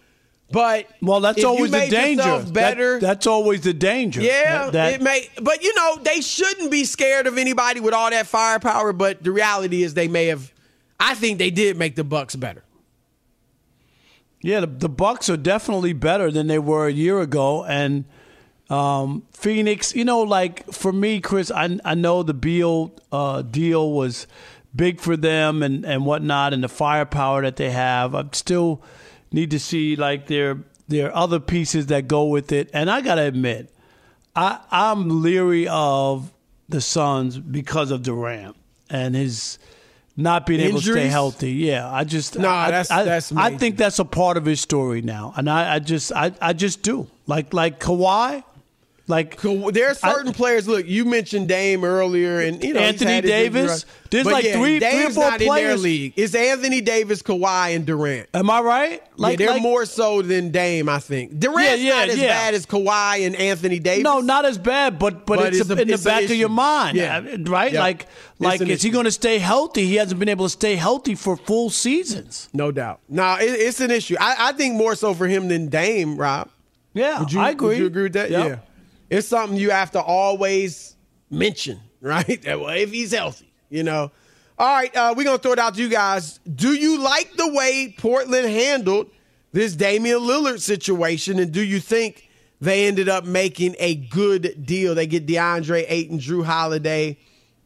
but 0.51 0.87
well, 1.01 1.21
that's 1.21 1.43
always 1.45 1.71
the 1.71 1.87
danger. 1.89 2.23
yourself 2.23 2.43
That- 2.45 2.53
Better, 2.53 2.99
that's 2.99 3.25
always 3.25 3.61
the 3.61 3.73
danger. 3.73 4.21
yeah, 4.21 4.65
That- 4.65 4.73
that- 4.73 4.93
it 4.95 5.01
may. 5.01 5.29
But 5.41 5.63
you 5.63 5.73
know, 5.75 5.97
they 6.03 6.19
shouldn't 6.21 6.71
be 6.71 6.83
scared 6.83 7.25
of 7.27 7.37
anybody 7.37 7.79
with 7.79 7.93
all 7.93 8.09
that 8.09 8.27
firepower. 8.27 8.91
But 8.91 9.23
the 9.23 9.31
reality 9.31 9.83
is, 9.83 9.93
they 9.93 10.07
may 10.09 10.25
have. 10.27 10.51
I 10.99 11.15
think 11.15 11.37
they 11.39 11.49
did 11.51 11.77
make 11.77 11.95
the 11.95 12.03
Bucks 12.03 12.35
better. 12.35 12.63
Yeah, 14.41 14.59
the, 14.59 14.67
the 14.67 14.89
Bucks 14.89 15.29
are 15.29 15.37
definitely 15.37 15.93
better 15.93 16.29
than 16.29 16.47
they 16.47 16.59
were 16.59 16.87
a 16.87 16.91
year 16.91 17.21
ago, 17.21 17.63
and 17.63 18.03
um, 18.69 19.23
Phoenix. 19.31 19.95
You 19.95 20.03
know, 20.03 20.21
like 20.21 20.69
for 20.71 20.91
me, 20.91 21.21
Chris, 21.21 21.49
I 21.49 21.79
I 21.85 21.95
know 21.95 22.23
the 22.23 22.33
Beal 22.33 22.91
uh, 23.11 23.41
deal 23.41 23.91
was 23.91 24.27
big 24.75 24.99
for 24.99 25.15
them 25.17 25.61
and 25.63 25.85
and 25.85 26.05
whatnot, 26.05 26.53
and 26.53 26.63
the 26.63 26.69
firepower 26.69 27.41
that 27.43 27.55
they 27.55 27.69
have. 27.71 28.15
I 28.15 28.25
still 28.33 28.81
need 29.31 29.51
to 29.51 29.59
see 29.59 29.95
like 29.95 30.27
their 30.27 30.59
their 30.87 31.15
other 31.15 31.39
pieces 31.39 31.87
that 31.87 32.07
go 32.07 32.25
with 32.25 32.51
it, 32.51 32.69
and 32.73 32.89
I 32.89 33.01
gotta 33.01 33.23
admit, 33.23 33.73
I 34.35 34.59
I'm 34.71 35.21
leery 35.21 35.67
of 35.67 36.31
the 36.69 36.81
Suns 36.81 37.37
because 37.39 37.91
of 37.91 38.03
Durant 38.03 38.55
and 38.89 39.15
his. 39.15 39.59
Not 40.15 40.45
being 40.45 40.59
able 40.59 40.79
to 40.79 40.91
stay 40.91 41.07
healthy, 41.07 41.53
yeah. 41.53 41.91
I 41.91 42.03
just 42.03 42.37
no, 42.37 42.47
I, 42.47 42.65
that's- 42.69 42.91
I, 42.91 43.03
that's 43.03 43.31
I 43.31 43.57
think 43.57 43.77
that's 43.77 43.97
a 43.97 44.05
part 44.05 44.37
of 44.37 44.45
his 44.45 44.61
story 44.61 45.01
now, 45.01 45.33
and 45.35 45.49
I, 45.49 45.73
I 45.73 45.79
just 45.79 46.11
I, 46.11 46.31
I 46.39 46.53
just 46.53 46.83
do 46.83 47.07
like 47.25 47.51
like 47.51 47.79
Kawhi. 47.79 48.43
Like 49.05 49.41
there 49.41 49.91
are 49.91 49.93
certain 49.93 50.29
I, 50.29 50.31
players. 50.31 50.65
Look, 50.65 50.87
you 50.87 51.03
mentioned 51.03 51.49
Dame 51.49 51.83
earlier, 51.83 52.39
and 52.39 52.63
you 52.63 52.73
know 52.73 52.79
Anthony 52.79 53.19
Davis. 53.19 53.85
There's 54.09 54.25
like 54.25 54.45
yeah, 54.45 54.53
three, 54.53 54.79
Dame's 54.79 55.15
three 55.15 55.23
or 55.23 55.29
four 55.29 55.37
players. 55.39 55.83
league. 55.83 56.13
It's 56.15 56.33
Anthony 56.33 56.79
Davis, 56.79 57.21
Kawhi, 57.21 57.75
and 57.75 57.85
Durant. 57.85 58.29
Am 58.33 58.49
I 58.49 58.61
right? 58.61 59.03
Like 59.17 59.39
yeah, 59.39 59.45
they're 59.47 59.55
like, 59.55 59.61
more 59.61 59.85
so 59.85 60.21
than 60.21 60.51
Dame. 60.51 60.87
I 60.87 60.99
think 60.99 61.37
Durant's 61.37 61.83
yeah, 61.83 61.95
not 61.95 62.09
as 62.09 62.17
bad 62.17 62.53
as 62.53 62.65
Kawhi 62.65 63.25
and 63.25 63.35
Anthony 63.35 63.79
Davis. 63.79 64.05
No, 64.05 64.21
not 64.21 64.45
as 64.45 64.57
bad, 64.57 64.99
but 64.99 65.25
but, 65.25 65.37
but 65.37 65.47
it's, 65.47 65.59
it's 65.59 65.69
a, 65.69 65.81
in 65.81 65.89
the 65.89 65.97
back 65.97 66.23
of 66.23 66.31
your 66.31 66.47
mind, 66.47 66.95
yeah. 66.95 67.19
right? 67.45 67.73
Yep. 67.73 67.81
Like 67.81 68.07
like 68.39 68.61
is 68.61 68.69
issue. 68.69 68.87
he 68.87 68.89
going 68.89 69.05
to 69.05 69.11
stay 69.11 69.37
healthy? 69.37 69.85
He 69.85 69.95
hasn't 69.95 70.17
been 70.17 70.29
able 70.29 70.45
to 70.45 70.49
stay 70.49 70.77
healthy 70.77 71.15
for 71.15 71.35
full 71.35 71.69
seasons. 71.69 72.47
No 72.53 72.71
doubt. 72.71 73.01
No, 73.09 73.35
it, 73.35 73.47
it's 73.47 73.81
an 73.81 73.91
issue. 73.91 74.15
I, 74.17 74.35
I 74.39 74.51
think 74.53 74.75
more 74.75 74.95
so 74.95 75.13
for 75.13 75.27
him 75.27 75.49
than 75.49 75.67
Dame, 75.67 76.15
Rob. 76.15 76.49
Yeah, 76.93 77.25
you, 77.27 77.39
I 77.41 77.49
agree. 77.49 77.67
Would 77.69 77.77
you 77.79 77.85
agree 77.87 78.03
with 78.03 78.13
that? 78.13 78.29
Yep. 78.29 78.47
Yeah 78.47 78.59
it's 79.13 79.27
something 79.27 79.57
you 79.57 79.69
have 79.69 79.91
to 79.91 80.01
always 80.01 80.95
mention, 81.29 81.79
right? 82.01 82.43
well, 82.45 82.69
if 82.69 82.91
he's 82.91 83.13
healthy, 83.13 83.51
you 83.69 83.83
know. 83.83 84.11
All 84.57 84.67
right, 84.67 84.95
uh, 84.95 85.13
we're 85.15 85.23
gonna 85.23 85.39
throw 85.39 85.53
it 85.53 85.59
out 85.59 85.75
to 85.75 85.81
you 85.81 85.89
guys. 85.89 86.39
Do 86.55 86.73
you 86.73 86.99
like 86.99 87.33
the 87.35 87.51
way 87.51 87.93
Portland 87.97 88.47
handled 88.47 89.09
this 89.51 89.75
Damian 89.75 90.19
Lillard 90.19 90.59
situation, 90.59 91.39
and 91.39 91.51
do 91.51 91.61
you 91.61 91.79
think 91.79 92.29
they 92.61 92.87
ended 92.87 93.09
up 93.09 93.25
making 93.25 93.75
a 93.79 93.95
good 93.95 94.65
deal? 94.65 94.95
They 94.95 95.07
get 95.07 95.25
DeAndre 95.25 95.85
Ayton, 95.87 96.19
Jrue 96.19 96.45
Holiday, 96.45 97.17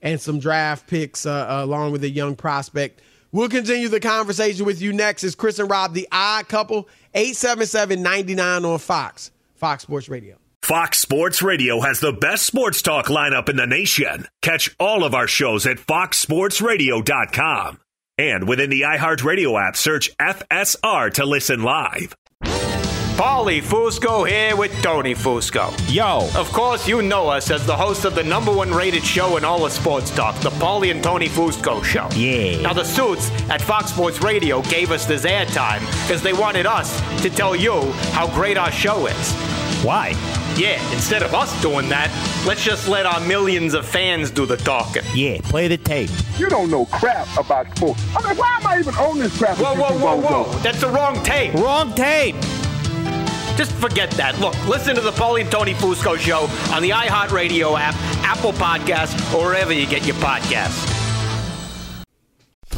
and 0.02 0.20
some 0.20 0.40
draft 0.40 0.88
picks 0.88 1.26
uh, 1.26 1.46
along 1.50 1.92
with 1.92 2.04
a 2.04 2.10
young 2.10 2.36
prospect. 2.36 3.02
We'll 3.34 3.50
continue 3.50 3.90
the 3.90 4.00
conversation 4.00 4.66
with 4.66 4.82
you 4.82 4.94
next. 4.94 5.24
Is 5.26 5.36
Chris 5.36 5.60
and 5.60 5.70
Rob 5.70 5.94
the 5.94 6.08
odd 6.12 6.48
couple? 6.48 6.88
877 7.14 8.02
99 8.02 8.66
on 8.66 8.80
Fox, 8.80 9.32
Fox 9.56 9.84
Sports 9.84 10.08
Radio. 10.08 10.38
Fox 10.64 11.00
Sports 11.00 11.42
Radio 11.42 11.80
has 11.82 12.00
the 12.02 12.12
best 12.12 12.46
sports 12.46 12.82
talk 12.82 13.06
lineup 13.08 13.48
in 13.48 13.56
the 13.56 13.66
nation. 13.68 14.28
Catch 14.42 14.76
all 14.80 15.06
of 15.06 15.16
our 15.16 15.28
shows 15.28 15.66
at 15.66 15.78
foxsportsradio.com. 15.78 17.80
And 18.18 18.50
within 18.50 18.70
the 18.70 18.82
iHeartRadio 18.82 19.66
app, 19.66 19.78
search 19.78 20.12
FSR 20.18 21.14
to 21.14 21.26
listen 21.26 21.64
live. 21.64 22.16
Paulie 23.18 23.64
Fusco 23.64 24.28
here 24.30 24.56
with 24.56 24.72
Tony 24.84 25.16
Fusco. 25.16 25.74
Yo. 25.92 26.30
Of 26.40 26.52
course, 26.52 26.88
you 26.88 27.02
know 27.02 27.28
us 27.30 27.50
as 27.50 27.66
the 27.66 27.76
host 27.76 28.06
of 28.06 28.14
the 28.14 28.24
number 28.24 28.54
one 28.54 28.72
rated 28.72 29.04
show 29.04 29.38
in 29.38 29.46
all 29.46 29.66
of 29.66 29.72
sports 29.72 30.12
talk, 30.12 30.40
the 30.42 30.52
Paulie 30.52 30.92
and 30.92 31.04
Tony 31.04 31.28
Fusco 31.28 31.84
Show. 31.84 32.08
Yeah. 32.16 32.62
Now, 32.62 32.74
the 32.74 32.84
suits 32.84 33.32
at 33.50 33.60
Fox 33.62 33.90
Sports 33.92 34.22
Radio 34.22 34.62
gave 34.64 34.92
us 34.92 35.06
this 35.08 35.26
airtime 35.26 35.80
because 36.06 36.22
they 36.22 36.34
wanted 36.34 36.68
us 36.68 37.02
to 37.24 37.30
tell 37.32 37.56
you 37.56 37.92
how 38.12 38.28
great 38.36 38.56
our 38.58 38.72
show 38.72 39.08
is. 39.08 39.34
Why? 39.84 40.10
Yeah, 40.56 40.82
instead 40.92 41.22
of 41.24 41.34
us 41.34 41.62
doing 41.62 41.88
that, 41.90 42.10
let's 42.48 42.64
just 42.64 42.88
let 42.88 43.06
our 43.06 43.20
millions 43.22 43.74
of 43.74 43.86
fans 43.86 44.32
do 44.32 44.46
the 44.46 44.58
talking. 44.58 45.04
Yeah, 45.14 45.40
play 45.44 45.68
the 45.68 45.78
tape. 45.78 46.10
You 46.38 46.50
don't 46.50 46.72
know 46.72 46.86
crap 46.86 47.28
about 47.38 47.76
sports. 47.78 48.02
I 48.16 48.28
mean, 48.28 48.38
why 48.38 48.58
am 48.60 48.68
I 48.68 48.80
even 48.80 48.96
on 48.96 49.20
this 49.20 49.38
crap? 49.38 49.58
Whoa, 49.58 49.76
whoa, 49.76 49.98
whoa, 49.98 50.16
whoa. 50.20 50.60
That's 50.60 50.82
the 50.82 50.90
wrong 50.90 51.24
tape. 51.24 51.54
Wrong 51.54 51.94
tape. 51.94 52.36
Just 53.56 53.72
forget 53.74 54.12
that. 54.12 54.40
Look, 54.40 54.56
listen 54.68 54.96
to 54.96 55.02
the 55.02 55.12
Paulie 55.12 55.42
and 55.42 55.52
Tony 55.52 55.74
Fusco 55.74 56.18
show 56.18 56.48
on 56.76 56.82
the 56.82 56.92
iHeartRadio 56.92 57.78
app, 57.80 57.96
Apple 58.24 58.54
Podcasts, 58.54 59.34
or 59.34 59.46
wherever 59.48 59.74
you 59.74 59.88
get 59.88 60.06
your 60.06 60.16
podcasts. 60.18 60.97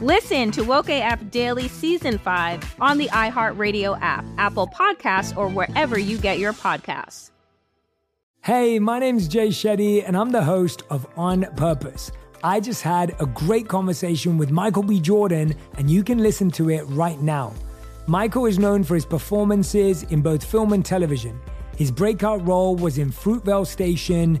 Listen 0.00 0.52
to 0.52 0.62
Woke 0.62 0.90
AF 0.90 1.28
Daily 1.32 1.66
Season 1.66 2.18
5 2.18 2.76
on 2.80 2.98
the 2.98 3.08
iHeartRadio 3.08 3.98
app, 4.00 4.24
Apple 4.38 4.68
Podcasts, 4.68 5.36
or 5.36 5.48
wherever 5.48 5.98
you 5.98 6.18
get 6.18 6.38
your 6.38 6.52
podcasts. 6.52 7.32
Hey, 8.44 8.78
my 8.78 9.00
name's 9.00 9.26
Jay 9.26 9.48
Shetty, 9.48 10.04
and 10.06 10.16
I'm 10.16 10.30
the 10.30 10.44
host 10.44 10.84
of 10.88 11.04
On 11.16 11.42
Purpose. 11.56 12.12
I 12.44 12.60
just 12.60 12.82
had 12.82 13.16
a 13.18 13.26
great 13.26 13.66
conversation 13.66 14.38
with 14.38 14.52
Michael 14.52 14.84
B. 14.84 15.00
Jordan, 15.00 15.56
and 15.76 15.90
you 15.90 16.04
can 16.04 16.18
listen 16.18 16.48
to 16.52 16.70
it 16.70 16.82
right 16.84 17.20
now. 17.20 17.52
Michael 18.06 18.46
is 18.46 18.56
known 18.56 18.84
for 18.84 18.94
his 18.94 19.04
performances 19.04 20.04
in 20.04 20.22
both 20.22 20.44
film 20.44 20.74
and 20.74 20.84
television. 20.84 21.40
His 21.76 21.90
breakout 21.90 22.46
role 22.46 22.76
was 22.76 22.98
in 22.98 23.10
Fruitvale 23.10 23.66
Station, 23.66 24.40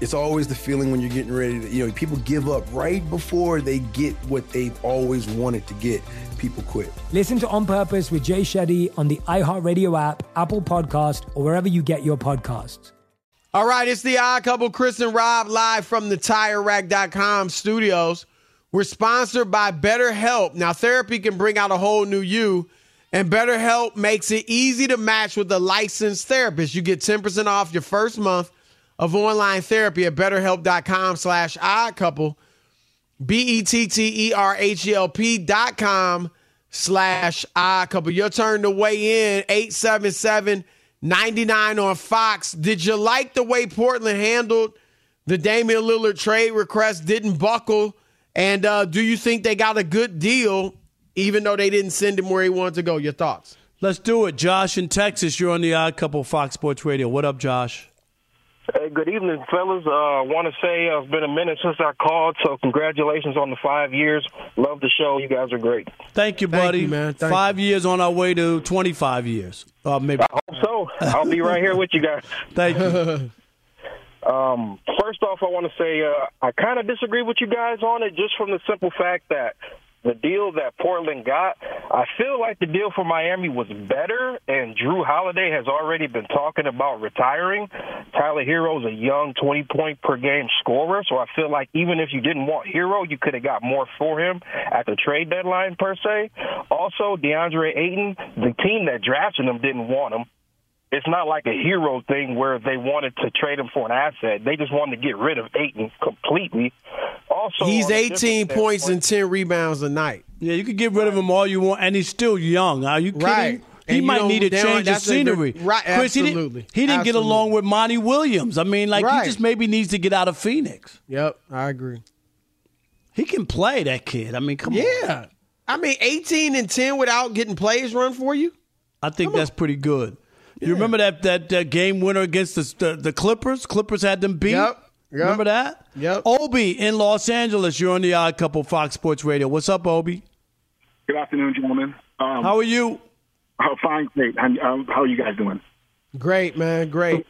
It's 0.00 0.14
always 0.14 0.48
the 0.48 0.54
feeling 0.54 0.90
when 0.90 1.00
you're 1.00 1.10
getting 1.10 1.32
ready 1.32 1.60
to, 1.60 1.68
you 1.68 1.86
know, 1.86 1.92
people 1.92 2.16
give 2.18 2.48
up 2.48 2.64
right 2.72 3.08
before 3.10 3.60
they 3.60 3.80
get 3.80 4.14
what 4.28 4.48
they've 4.50 4.84
always 4.84 5.28
wanted 5.28 5.66
to 5.66 5.74
get. 5.74 6.00
People 6.38 6.62
quit. 6.62 6.90
Listen 7.12 7.38
to 7.38 7.48
On 7.48 7.66
Purpose 7.66 8.10
with 8.10 8.24
Jay 8.24 8.40
Shetty 8.40 8.96
on 8.98 9.08
the 9.08 9.16
iHeartRadio 9.28 10.00
app, 10.00 10.22
Apple 10.36 10.62
Podcast, 10.62 11.24
or 11.34 11.44
wherever 11.44 11.68
you 11.68 11.82
get 11.82 12.02
your 12.02 12.16
podcasts. 12.16 12.92
All 13.52 13.66
right, 13.66 13.86
it's 13.86 14.00
the 14.00 14.16
odd 14.16 14.44
couple, 14.44 14.70
Chris 14.70 15.00
and 15.00 15.12
Rob, 15.12 15.48
live 15.48 15.84
from 15.84 16.08
the 16.08 16.16
TireRack.com 16.16 17.50
studios. 17.50 18.24
We're 18.72 18.84
sponsored 18.84 19.50
by 19.50 19.72
BetterHelp. 19.72 20.54
Now, 20.54 20.72
therapy 20.72 21.18
can 21.18 21.36
bring 21.36 21.58
out 21.58 21.72
a 21.72 21.76
whole 21.76 22.06
new 22.06 22.20
you. 22.20 22.70
And 23.12 23.28
BetterHelp 23.28 23.96
makes 23.96 24.30
it 24.30 24.44
easy 24.48 24.86
to 24.86 24.96
match 24.96 25.36
with 25.36 25.50
a 25.50 25.58
licensed 25.58 26.28
therapist. 26.28 26.74
You 26.74 26.80
get 26.80 27.00
10% 27.00 27.46
off 27.46 27.72
your 27.72 27.82
first 27.82 28.16
month 28.18 28.52
of 29.00 29.16
online 29.16 29.62
therapy 29.62 30.04
at 30.06 30.14
betterhelp.com 30.14 31.16
slash 31.16 31.58
odd 31.60 31.96
couple. 31.96 32.38
B-E-T-T-E-R-H-E-L-P 33.24 33.78
dot 35.38 35.76
com 35.76 36.30
slash 36.70 37.44
odd 37.56 37.90
couple. 37.90 38.12
Your 38.12 38.30
turn 38.30 38.62
to 38.62 38.70
weigh 38.70 39.38
in. 39.38 39.44
877 39.48 40.64
99 41.02 41.78
on 41.78 41.94
Fox. 41.96 42.52
Did 42.52 42.84
you 42.84 42.94
like 42.94 43.34
the 43.34 43.42
way 43.42 43.66
Portland 43.66 44.20
handled 44.20 44.74
the 45.26 45.38
Damian 45.38 45.82
Lillard 45.82 46.18
trade 46.18 46.52
request? 46.52 47.06
Didn't 47.06 47.38
buckle. 47.38 47.96
And 48.36 48.64
uh, 48.64 48.84
do 48.84 49.02
you 49.02 49.16
think 49.16 49.42
they 49.42 49.56
got 49.56 49.78
a 49.78 49.82
good 49.82 50.18
deal 50.18 50.74
even 51.14 51.44
though 51.44 51.56
they 51.56 51.70
didn't 51.70 51.90
send 51.90 52.18
him 52.18 52.30
where 52.30 52.42
he 52.42 52.48
wanted 52.48 52.74
to 52.74 52.82
go. 52.82 52.96
Your 52.96 53.12
thoughts? 53.12 53.56
Let's 53.80 53.98
do 53.98 54.26
it. 54.26 54.36
Josh 54.36 54.76
in 54.76 54.88
Texas, 54.88 55.40
you're 55.40 55.50
on 55.50 55.62
the 55.62 55.74
Odd 55.74 55.96
Couple 55.96 56.22
Fox 56.24 56.54
Sports 56.54 56.84
Radio. 56.84 57.08
What 57.08 57.24
up, 57.24 57.38
Josh? 57.38 57.89
Hey, 58.74 58.88
good 58.90 59.08
evening, 59.08 59.42
fellas. 59.50 59.84
Uh, 59.86 59.90
I 59.90 60.20
want 60.22 60.46
to 60.46 60.52
say 60.62 60.88
uh, 60.88 61.00
it's 61.00 61.10
been 61.10 61.24
a 61.24 61.28
minute 61.28 61.58
since 61.62 61.76
I 61.80 61.92
called, 61.92 62.36
so 62.44 62.58
congratulations 62.58 63.36
on 63.36 63.50
the 63.50 63.56
five 63.62 63.94
years. 63.94 64.26
Love 64.56 64.80
the 64.80 64.90
show. 64.90 65.18
You 65.18 65.28
guys 65.28 65.52
are 65.52 65.58
great. 65.58 65.88
Thank 66.12 66.40
you, 66.40 66.48
Thank 66.48 66.62
buddy. 66.62 66.80
you, 66.80 66.88
man. 66.88 67.14
Thank 67.14 67.32
Five 67.32 67.58
years 67.58 67.86
on 67.86 68.00
our 68.00 68.10
way 68.10 68.34
to 68.34 68.60
25 68.60 69.26
years. 69.26 69.64
Uh, 69.84 69.98
maybe. 69.98 70.22
I 70.22 70.26
hope 70.30 70.62
so. 70.62 70.88
I'll 71.00 71.28
be 71.28 71.40
right 71.40 71.62
here 71.62 71.74
with 71.74 71.90
you 71.92 72.00
guys. 72.02 72.22
Thank 72.52 72.78
you. 72.78 73.30
Um, 74.22 74.78
first 75.00 75.22
off, 75.22 75.38
I 75.40 75.46
want 75.46 75.64
to 75.64 75.72
say 75.82 76.02
uh, 76.02 76.26
I 76.42 76.52
kind 76.52 76.78
of 76.78 76.86
disagree 76.86 77.22
with 77.22 77.38
you 77.40 77.46
guys 77.46 77.82
on 77.82 78.02
it, 78.02 78.10
just 78.16 78.36
from 78.36 78.50
the 78.50 78.60
simple 78.68 78.90
fact 78.90 79.30
that 79.30 79.56
the 80.02 80.14
deal 80.14 80.52
that 80.52 80.78
Portland 80.80 81.24
got, 81.24 81.56
I 81.60 82.04
feel 82.16 82.40
like 82.40 82.58
the 82.58 82.66
deal 82.66 82.90
for 82.94 83.04
Miami 83.04 83.48
was 83.48 83.68
better, 83.68 84.38
and 84.48 84.76
Jrue 84.76 85.04
Holiday 85.04 85.50
has 85.50 85.66
already 85.66 86.06
been 86.06 86.24
talking 86.24 86.66
about 86.66 87.00
retiring. 87.00 87.68
Tyler 88.12 88.44
Herro's 88.44 88.84
a 88.86 88.94
young 88.94 89.34
20 89.40 89.66
point 89.70 90.00
per 90.02 90.16
game 90.16 90.46
scorer, 90.60 91.02
so 91.08 91.16
I 91.16 91.26
feel 91.36 91.50
like 91.50 91.68
even 91.74 92.00
if 92.00 92.10
you 92.12 92.20
didn't 92.20 92.46
want 92.46 92.68
Herro, 92.68 93.04
you 93.08 93.18
could 93.20 93.34
have 93.34 93.42
got 93.42 93.62
more 93.62 93.86
for 93.98 94.20
him 94.20 94.40
at 94.72 94.86
the 94.86 94.96
trade 94.96 95.28
deadline, 95.28 95.76
per 95.78 95.94
se. 95.96 96.30
Also, 96.70 97.16
DeAndre 97.16 97.76
Ayton, 97.76 98.16
the 98.36 98.54
team 98.62 98.86
that 98.86 99.02
drafted 99.02 99.46
him 99.46 99.60
didn't 99.60 99.88
want 99.88 100.14
him 100.14 100.24
it's 100.92 101.06
not 101.06 101.26
like 101.28 101.46
a 101.46 101.50
Herro 101.50 102.04
thing 102.06 102.34
where 102.34 102.58
they 102.58 102.76
wanted 102.76 103.16
to 103.18 103.30
trade 103.30 103.58
him 103.58 103.68
for 103.72 103.86
an 103.86 103.92
asset. 103.92 104.44
They 104.44 104.56
just 104.56 104.72
wanted 104.72 104.96
to 104.96 105.02
get 105.02 105.16
rid 105.16 105.38
of 105.38 105.46
Ayton 105.54 105.90
completely. 106.02 106.72
Also, 107.30 107.64
He's 107.66 107.90
18 107.90 108.48
points 108.48 108.88
and 108.88 109.02
10 109.02 109.30
rebounds 109.30 109.82
a 109.82 109.88
night. 109.88 110.24
Yeah, 110.40 110.54
you 110.54 110.64
can 110.64 110.76
get 110.76 110.92
rid 110.92 111.06
of 111.06 111.16
him 111.16 111.30
all 111.30 111.46
you 111.46 111.60
want, 111.60 111.80
and 111.82 111.94
he's 111.94 112.08
still 112.08 112.36
young. 112.38 112.84
Are 112.84 112.98
you 112.98 113.12
kidding? 113.12 113.26
Right. 113.26 113.64
He 113.86 113.98
And 113.98 114.06
might 114.06 114.24
need 114.26 114.42
a 114.44 114.50
change 114.50 114.80
of 114.80 114.84
that's 114.86 115.04
a- 115.06 115.08
scenery. 115.08 115.52
right, 115.58 115.82
Chris, 115.84 116.14
he 116.14 116.20
absolutely. 116.20 116.62
didn't, 116.62 116.74
he 116.74 116.86
didn't 116.86 117.04
get 117.04 117.14
along 117.16 117.50
with 117.50 117.64
Monty 117.64 117.98
Williams. 117.98 118.56
I 118.58 118.62
mean, 118.64 118.88
like, 118.88 119.04
Right. 119.04 119.22
he 119.22 119.26
just 119.28 119.40
maybe 119.40 119.66
needs 119.66 119.88
to 119.90 119.98
get 119.98 120.12
out 120.12 120.28
of 120.28 120.36
Phoenix. 120.38 121.00
Yep, 121.08 121.38
I 121.50 121.68
agree. 121.70 122.02
He 123.14 123.24
can 123.24 123.46
play, 123.46 123.82
that 123.84 124.06
kid. 124.06 124.34
I 124.34 124.38
mean, 124.40 124.56
come 124.56 124.74
on. 124.74 124.80
Yeah. 124.82 125.26
I 125.66 125.76
mean, 125.76 125.96
18 126.00 126.54
and 126.54 126.70
10 126.70 126.98
without 126.98 127.34
getting 127.34 127.56
plays 127.56 127.92
run 127.94 128.12
for 128.12 128.34
you? 128.34 128.52
I 129.02 129.10
think 129.10 129.32
that's 129.34 129.50
pretty 129.50 129.76
good. 129.76 130.16
You 130.60 130.74
remember 130.74 130.98
that, 130.98 131.22
that 131.22 131.48
that 131.48 131.70
game 131.70 132.00
winner 132.00 132.20
against 132.20 132.54
the, 132.54 132.62
the 132.78 132.96
the 132.96 133.12
Clippers? 133.12 133.66
Clippers 133.66 134.02
had 134.02 134.20
them 134.20 134.36
beat. 134.38 134.50
Yep. 134.52 134.76
Yep. 135.12 135.20
Remember 135.20 135.44
that? 135.44 135.86
Yep. 135.96 136.22
Obi 136.24 136.70
in 136.78 136.96
Los 136.98 137.28
Angeles. 137.28 137.80
You're 137.80 137.94
on 137.94 138.02
the 138.02 138.14
Odd 138.14 138.38
Couple 138.38 138.62
Fox 138.62 138.94
Sports 138.94 139.24
Radio. 139.24 139.48
What's 139.48 139.68
up, 139.68 139.86
Obi? 139.86 140.22
Good 141.08 141.16
afternoon, 141.16 141.54
gentlemen. 141.54 141.94
Um, 142.20 142.44
How 142.44 142.58
are 142.58 142.62
you? 142.62 143.00
Oh, 143.60 143.74
fine, 143.82 144.08
great. 144.14 144.36
And, 144.38 144.58
um, 144.60 144.86
how 144.86 145.02
are 145.02 145.06
you 145.06 145.16
guys 145.16 145.36
doing? 145.36 145.60
Great, 146.16 146.56
man. 146.56 146.88
Great. 146.88 147.26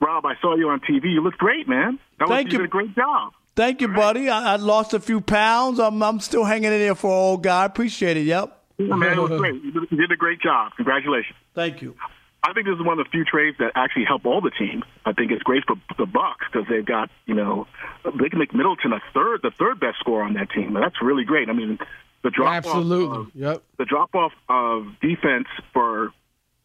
Rob, 0.00 0.24
I 0.24 0.34
saw 0.40 0.54
you 0.56 0.68
on 0.68 0.80
TV. 0.80 1.12
You 1.12 1.22
look 1.22 1.34
great, 1.36 1.68
man. 1.68 1.98
That 2.18 2.28
was, 2.28 2.36
Thank 2.36 2.46
you 2.48 2.52
you. 2.52 2.58
did 2.58 2.64
a 2.66 2.68
great 2.68 2.94
job. 2.94 3.32
Thank 3.56 3.80
you, 3.80 3.88
buddy. 3.88 4.28
I, 4.28 4.52
I 4.52 4.56
lost 4.56 4.94
a 4.94 5.00
few 5.00 5.20
pounds. 5.20 5.80
I'm 5.80 6.02
I'm 6.02 6.20
still 6.20 6.44
hanging 6.44 6.72
in 6.72 6.78
there 6.78 6.94
for 6.94 7.08
an 7.08 7.12
old 7.16 7.42
guy. 7.42 7.64
Appreciate 7.64 8.16
it. 8.18 8.24
Yep. 8.26 8.64
Yeah, 8.78 8.94
man, 8.94 9.18
it 9.18 9.20
was 9.20 9.40
great. 9.40 9.54
You 9.64 9.72
did 9.72 10.12
a 10.12 10.16
great 10.16 10.40
job. 10.40 10.72
Congratulations. 10.76 11.36
Thank 11.54 11.80
you. 11.82 11.96
I 12.46 12.52
think 12.52 12.66
this 12.66 12.76
is 12.78 12.84
one 12.84 12.98
of 13.00 13.04
the 13.04 13.10
few 13.10 13.24
trades 13.24 13.56
that 13.58 13.72
actually 13.74 14.04
help 14.04 14.24
all 14.24 14.40
the 14.40 14.52
teams. 14.52 14.84
I 15.04 15.12
think 15.12 15.32
it's 15.32 15.42
great 15.42 15.64
for 15.66 15.74
the 15.98 16.06
Bucks 16.06 16.46
because 16.50 16.68
they've 16.68 16.86
got 16.86 17.10
you 17.26 17.34
know 17.34 17.66
they 18.04 18.28
can 18.28 18.38
make 18.38 18.54
Middleton 18.54 18.92
a 18.92 19.00
third, 19.12 19.40
the 19.42 19.50
third 19.50 19.80
best 19.80 19.98
scorer 19.98 20.22
on 20.22 20.34
that 20.34 20.50
team. 20.50 20.76
And 20.76 20.84
that's 20.84 21.02
really 21.02 21.24
great. 21.24 21.48
I 21.48 21.52
mean, 21.52 21.78
the 22.22 22.30
drop 22.30 22.54
Absolutely. 22.64 23.18
off, 23.18 23.26
Yep. 23.34 23.62
the 23.78 23.84
drop 23.84 24.14
off 24.14 24.32
of 24.48 24.86
defense 25.00 25.48
for 25.72 26.12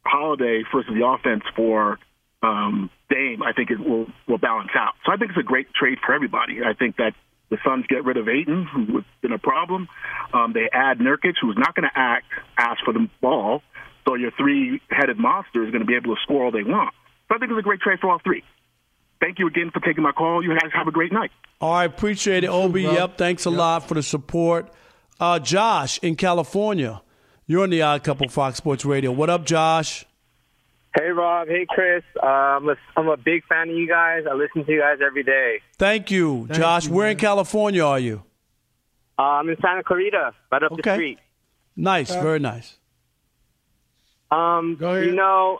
Holiday 0.06 0.64
versus 0.72 0.94
the 0.94 1.06
offense 1.06 1.44
for 1.56 1.98
um, 2.44 2.90
Dame, 3.10 3.42
I 3.42 3.54
think 3.54 3.72
it 3.72 3.80
will 3.80 4.06
will 4.28 4.38
balance 4.38 4.72
out. 4.76 4.94
So 5.06 5.12
I 5.12 5.18
think 5.18 5.32
it's 5.32 5.40
a 5.40 5.44
great 5.44 5.74
trade 5.74 5.98
for 6.06 6.14
everybody. 6.14 6.60
I 6.64 6.74
think 6.74 6.98
that 6.98 7.14
the 7.50 7.58
Suns 7.66 7.86
get 7.88 8.06
rid 8.06 8.18
of 8.18 8.30
Ayton, 8.30 8.66
who 8.66 8.96
has 8.98 9.04
been 9.22 9.34
a 9.34 9.38
problem. 9.38 9.90
Um, 10.34 10.54
they 10.54 10.70
add 10.72 11.00
Nurkic, 11.00 11.36
who's 11.42 11.58
not 11.58 11.76
going 11.76 11.90
to 11.90 11.98
act 12.00 12.26
ask 12.58 12.84
for 12.86 12.94
the 12.94 13.10
ball. 13.20 13.62
So 14.08 14.16
your 14.16 14.32
three-headed 14.32 15.18
monster 15.18 15.64
is 15.64 15.72
going 15.72 15.82
to 15.82 15.86
be 15.86 15.96
able 15.96 16.16
to 16.16 16.22
score 16.24 16.46
all 16.46 16.52
they 16.52 16.64
want. 16.64 16.94
So 17.28 17.36
I 17.36 17.38
think 17.40 17.52
it's 17.52 17.60
a 17.60 17.64
great 17.64 17.80
trade 17.82 18.00
for 18.00 18.10
all 18.10 18.20
three. 18.24 18.44
Thank 19.20 19.38
you 19.40 19.48
again 19.48 19.70
for 19.72 19.80
taking 19.80 20.04
my 20.04 20.12
call. 20.12 20.44
You 20.44 20.50
guys 20.50 20.72
have 20.74 20.88
a 20.88 20.92
great 20.92 21.12
night. 21.12 21.32
All 21.60 21.74
right, 21.74 21.86
appreciate 21.86 22.44
it, 22.44 22.50
Obi. 22.50 22.82
Yep, 22.82 23.18
thanks 23.18 23.46
a 23.46 23.52
lot 23.52 23.88
for 23.88 23.94
the 23.94 24.02
support. 24.04 24.72
Uh, 25.20 25.38
Josh 25.38 26.00
in 26.00 26.16
California. 26.16 27.02
You're 27.46 27.64
on 27.64 27.70
the 27.70 27.84
Odd 27.84 28.04
Couple 28.04 28.28
Fox 28.30 28.58
Sports 28.58 28.84
Radio. 28.84 29.12
What 29.12 29.30
up, 29.30 29.46
Josh? 29.46 30.06
Hey 30.98 31.10
Rob, 31.10 31.48
hey 31.48 31.66
Chris. 31.70 32.04
Uh, 32.22 32.26
I'm 32.26 32.68
a 32.68 32.76
I'm 32.98 33.08
a 33.08 33.16
big 33.16 33.46
fan 33.46 33.70
of 33.70 33.76
you 33.76 33.88
guys. 33.88 34.24
I 34.30 34.34
listen 34.34 34.66
to 34.66 34.72
you 34.72 34.82
guys 34.82 34.98
every 35.06 35.24
day. 35.24 35.62
Thank 35.78 36.12
you, 36.12 36.50
Josh. 36.52 36.88
Where 36.90 37.10
in 37.10 37.18
California 37.18 37.86
are 37.86 38.00
you? 38.00 38.24
Uh, 39.18 39.22
I'm 39.22 39.48
in 39.48 39.56
Santa 39.62 39.84
Clarita, 39.84 40.34
right 40.52 40.64
up 40.64 40.76
the 40.76 40.82
street. 40.82 41.20
Nice, 41.78 42.12
very 42.14 42.40
nice. 42.40 42.78
Um, 44.32 44.78
you 44.80 45.12
know, 45.12 45.60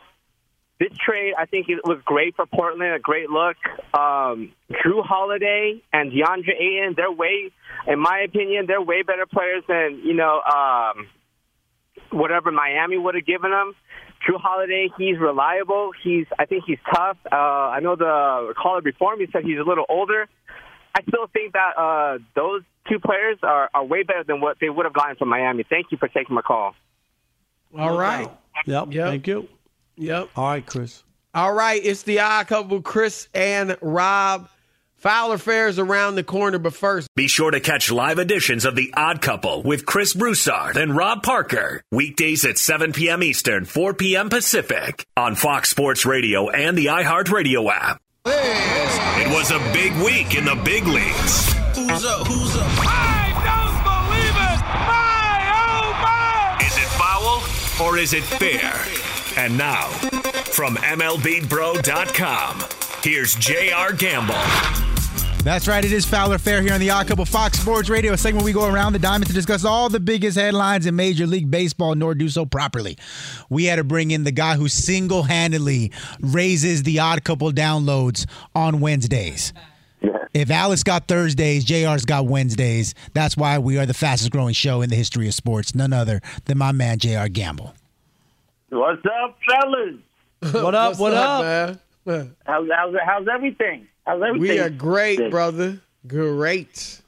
this 0.80 0.92
trade 1.04 1.34
I 1.38 1.46
think 1.46 1.68
it 1.68 1.80
was 1.84 2.00
great 2.04 2.34
for 2.34 2.46
Portland. 2.46 2.94
A 2.94 2.98
great 2.98 3.28
look. 3.28 3.56
Um, 3.94 4.52
Jrue 4.70 5.04
Holiday 5.04 5.82
and 5.92 6.10
DeAndre 6.10 6.60
Ayton. 6.60 6.94
They're 6.96 7.12
way, 7.12 7.50
in 7.86 7.98
my 7.98 8.20
opinion, 8.20 8.66
they're 8.66 8.82
way 8.82 9.02
better 9.02 9.26
players 9.26 9.64
than 9.68 10.00
you 10.04 10.14
know. 10.14 10.40
Um, 10.40 11.08
whatever 12.12 12.52
Miami 12.52 12.98
would 12.98 13.14
have 13.14 13.26
given 13.26 13.50
them. 13.50 13.74
Jrue 14.26 14.40
Holiday, 14.40 14.88
he's 14.96 15.18
reliable. 15.18 15.90
He's, 16.02 16.26
I 16.38 16.44
think 16.44 16.64
he's 16.66 16.78
tough. 16.94 17.16
Uh, 17.30 17.36
I 17.36 17.80
know 17.80 17.96
the 17.96 18.54
caller 18.56 18.80
before 18.80 19.16
me 19.16 19.26
said 19.32 19.44
he's 19.44 19.58
a 19.58 19.68
little 19.68 19.86
older. 19.88 20.28
I 20.94 21.02
still 21.02 21.26
think 21.32 21.54
that 21.54 21.72
uh, 21.76 22.18
those 22.36 22.62
two 22.88 23.00
players 23.00 23.38
are, 23.42 23.70
are 23.74 23.84
way 23.84 24.02
better 24.02 24.24
than 24.24 24.40
what 24.40 24.58
they 24.60 24.68
would 24.68 24.84
have 24.84 24.92
gotten 24.92 25.16
from 25.16 25.28
Miami. 25.28 25.64
Thank 25.68 25.86
you 25.90 25.98
for 25.98 26.08
taking 26.08 26.34
my 26.34 26.42
call. 26.42 26.74
All 27.76 27.96
right. 27.96 28.30
Yep. 28.66 28.92
Thank 28.92 29.26
you. 29.26 29.48
Yep. 29.96 30.30
All 30.36 30.48
right, 30.48 30.64
Chris. 30.66 31.02
All 31.34 31.52
right. 31.52 31.80
It's 31.84 32.02
the 32.02 32.20
odd 32.20 32.46
couple, 32.48 32.82
Chris 32.82 33.28
and 33.34 33.76
Rob. 33.80 34.48
Foul 34.96 35.32
or 35.32 35.38
Fair's 35.38 35.80
around 35.80 36.14
the 36.14 36.22
corner, 36.22 36.58
but 36.60 36.74
first, 36.74 37.08
Be 37.16 37.26
sure 37.26 37.50
to 37.50 37.58
catch 37.58 37.90
live 37.90 38.20
editions 38.20 38.64
of 38.64 38.76
The 38.76 38.94
Odd 38.96 39.20
Couple 39.20 39.64
with 39.64 39.84
Chris 39.84 40.14
Broussard 40.14 40.76
and 40.76 40.94
Rob 40.96 41.24
Parker. 41.24 41.82
Weekdays 41.90 42.44
at 42.44 42.56
7 42.56 42.92
p.m. 42.92 43.20
Eastern, 43.24 43.64
4 43.64 43.94
p.m. 43.94 44.28
Pacific 44.28 45.04
on 45.16 45.34
Fox 45.34 45.70
Sports 45.70 46.06
Radio 46.06 46.50
and 46.50 46.78
the 46.78 46.86
iHeartRadio 46.86 47.68
app. 47.68 48.00
It 48.26 49.28
was 49.36 49.50
a 49.50 49.58
big 49.72 49.92
week 50.04 50.36
in 50.36 50.44
the 50.44 50.54
big 50.64 50.84
leagues. 50.86 51.52
Who's 51.74 52.04
up? 52.04 52.24
Who's 52.28 52.56
up? 52.56 52.62
I 52.86 53.11
or 57.82 57.98
is 57.98 58.12
it 58.12 58.22
fair? 58.22 58.72
And 59.36 59.56
now, 59.58 59.88
from 60.52 60.76
MLBBro.com, 60.76 62.62
here's 63.02 63.34
J.R. 63.34 63.92
Gamble. 63.92 64.34
That's 65.42 65.66
right. 65.66 65.84
It 65.84 65.90
is 65.90 66.06
Foul 66.06 66.32
or 66.32 66.38
Fair 66.38 66.62
here 66.62 66.72
on 66.72 66.78
the 66.78 66.90
Odd 66.90 67.08
Couple 67.08 67.24
Fox 67.24 67.58
Sports 67.58 67.88
Radio, 67.88 68.12
a 68.12 68.16
segment 68.16 68.44
we 68.44 68.52
go 68.52 68.72
around 68.72 68.92
the 68.92 69.00
diamond 69.00 69.26
to 69.26 69.32
discuss 69.32 69.64
all 69.64 69.88
the 69.88 69.98
biggest 69.98 70.38
headlines 70.38 70.86
in 70.86 70.94
Major 70.94 71.26
League 71.26 71.50
Baseball, 71.50 71.96
nor 71.96 72.14
do 72.14 72.28
so 72.28 72.46
properly. 72.46 72.96
We 73.50 73.64
had 73.64 73.76
to 73.76 73.84
bring 73.84 74.12
in 74.12 74.22
the 74.22 74.30
guy 74.30 74.54
who 74.54 74.68
single 74.68 75.24
handedly 75.24 75.90
raises 76.20 76.84
the 76.84 77.00
Odd 77.00 77.24
Couple 77.24 77.50
downloads 77.50 78.26
on 78.54 78.78
Wednesdays. 78.78 79.52
If 80.34 80.50
Alex 80.50 80.82
got 80.82 81.08
Thursdays, 81.08 81.64
JR's 81.64 82.04
got 82.04 82.26
Wednesdays. 82.26 82.94
That's 83.12 83.36
why 83.36 83.58
we 83.58 83.78
are 83.78 83.86
the 83.86 83.94
fastest 83.94 84.30
growing 84.30 84.54
show 84.54 84.80
in 84.80 84.90
the 84.90 84.96
history 84.96 85.28
of 85.28 85.34
sports. 85.34 85.74
None 85.74 85.92
other 85.92 86.20
than 86.46 86.58
my 86.58 86.72
man, 86.72 86.98
JR 86.98 87.26
Gamble. 87.26 87.74
What's 88.70 89.02
up, 89.04 89.38
fellas? 89.46 89.96
What 90.52 90.74
up? 90.74 90.98
What 90.98 91.14
up, 91.14 91.44
up? 91.44 91.78
man? 92.04 92.34
How's, 92.44 92.68
how's, 92.74 92.94
how's 93.04 93.28
everything? 93.32 93.86
How's 94.04 94.20
everything? 94.22 94.40
we 94.40 94.58
are 94.58 94.70
great, 94.70 95.30
brother. 95.30 95.80
Great. 96.06 97.00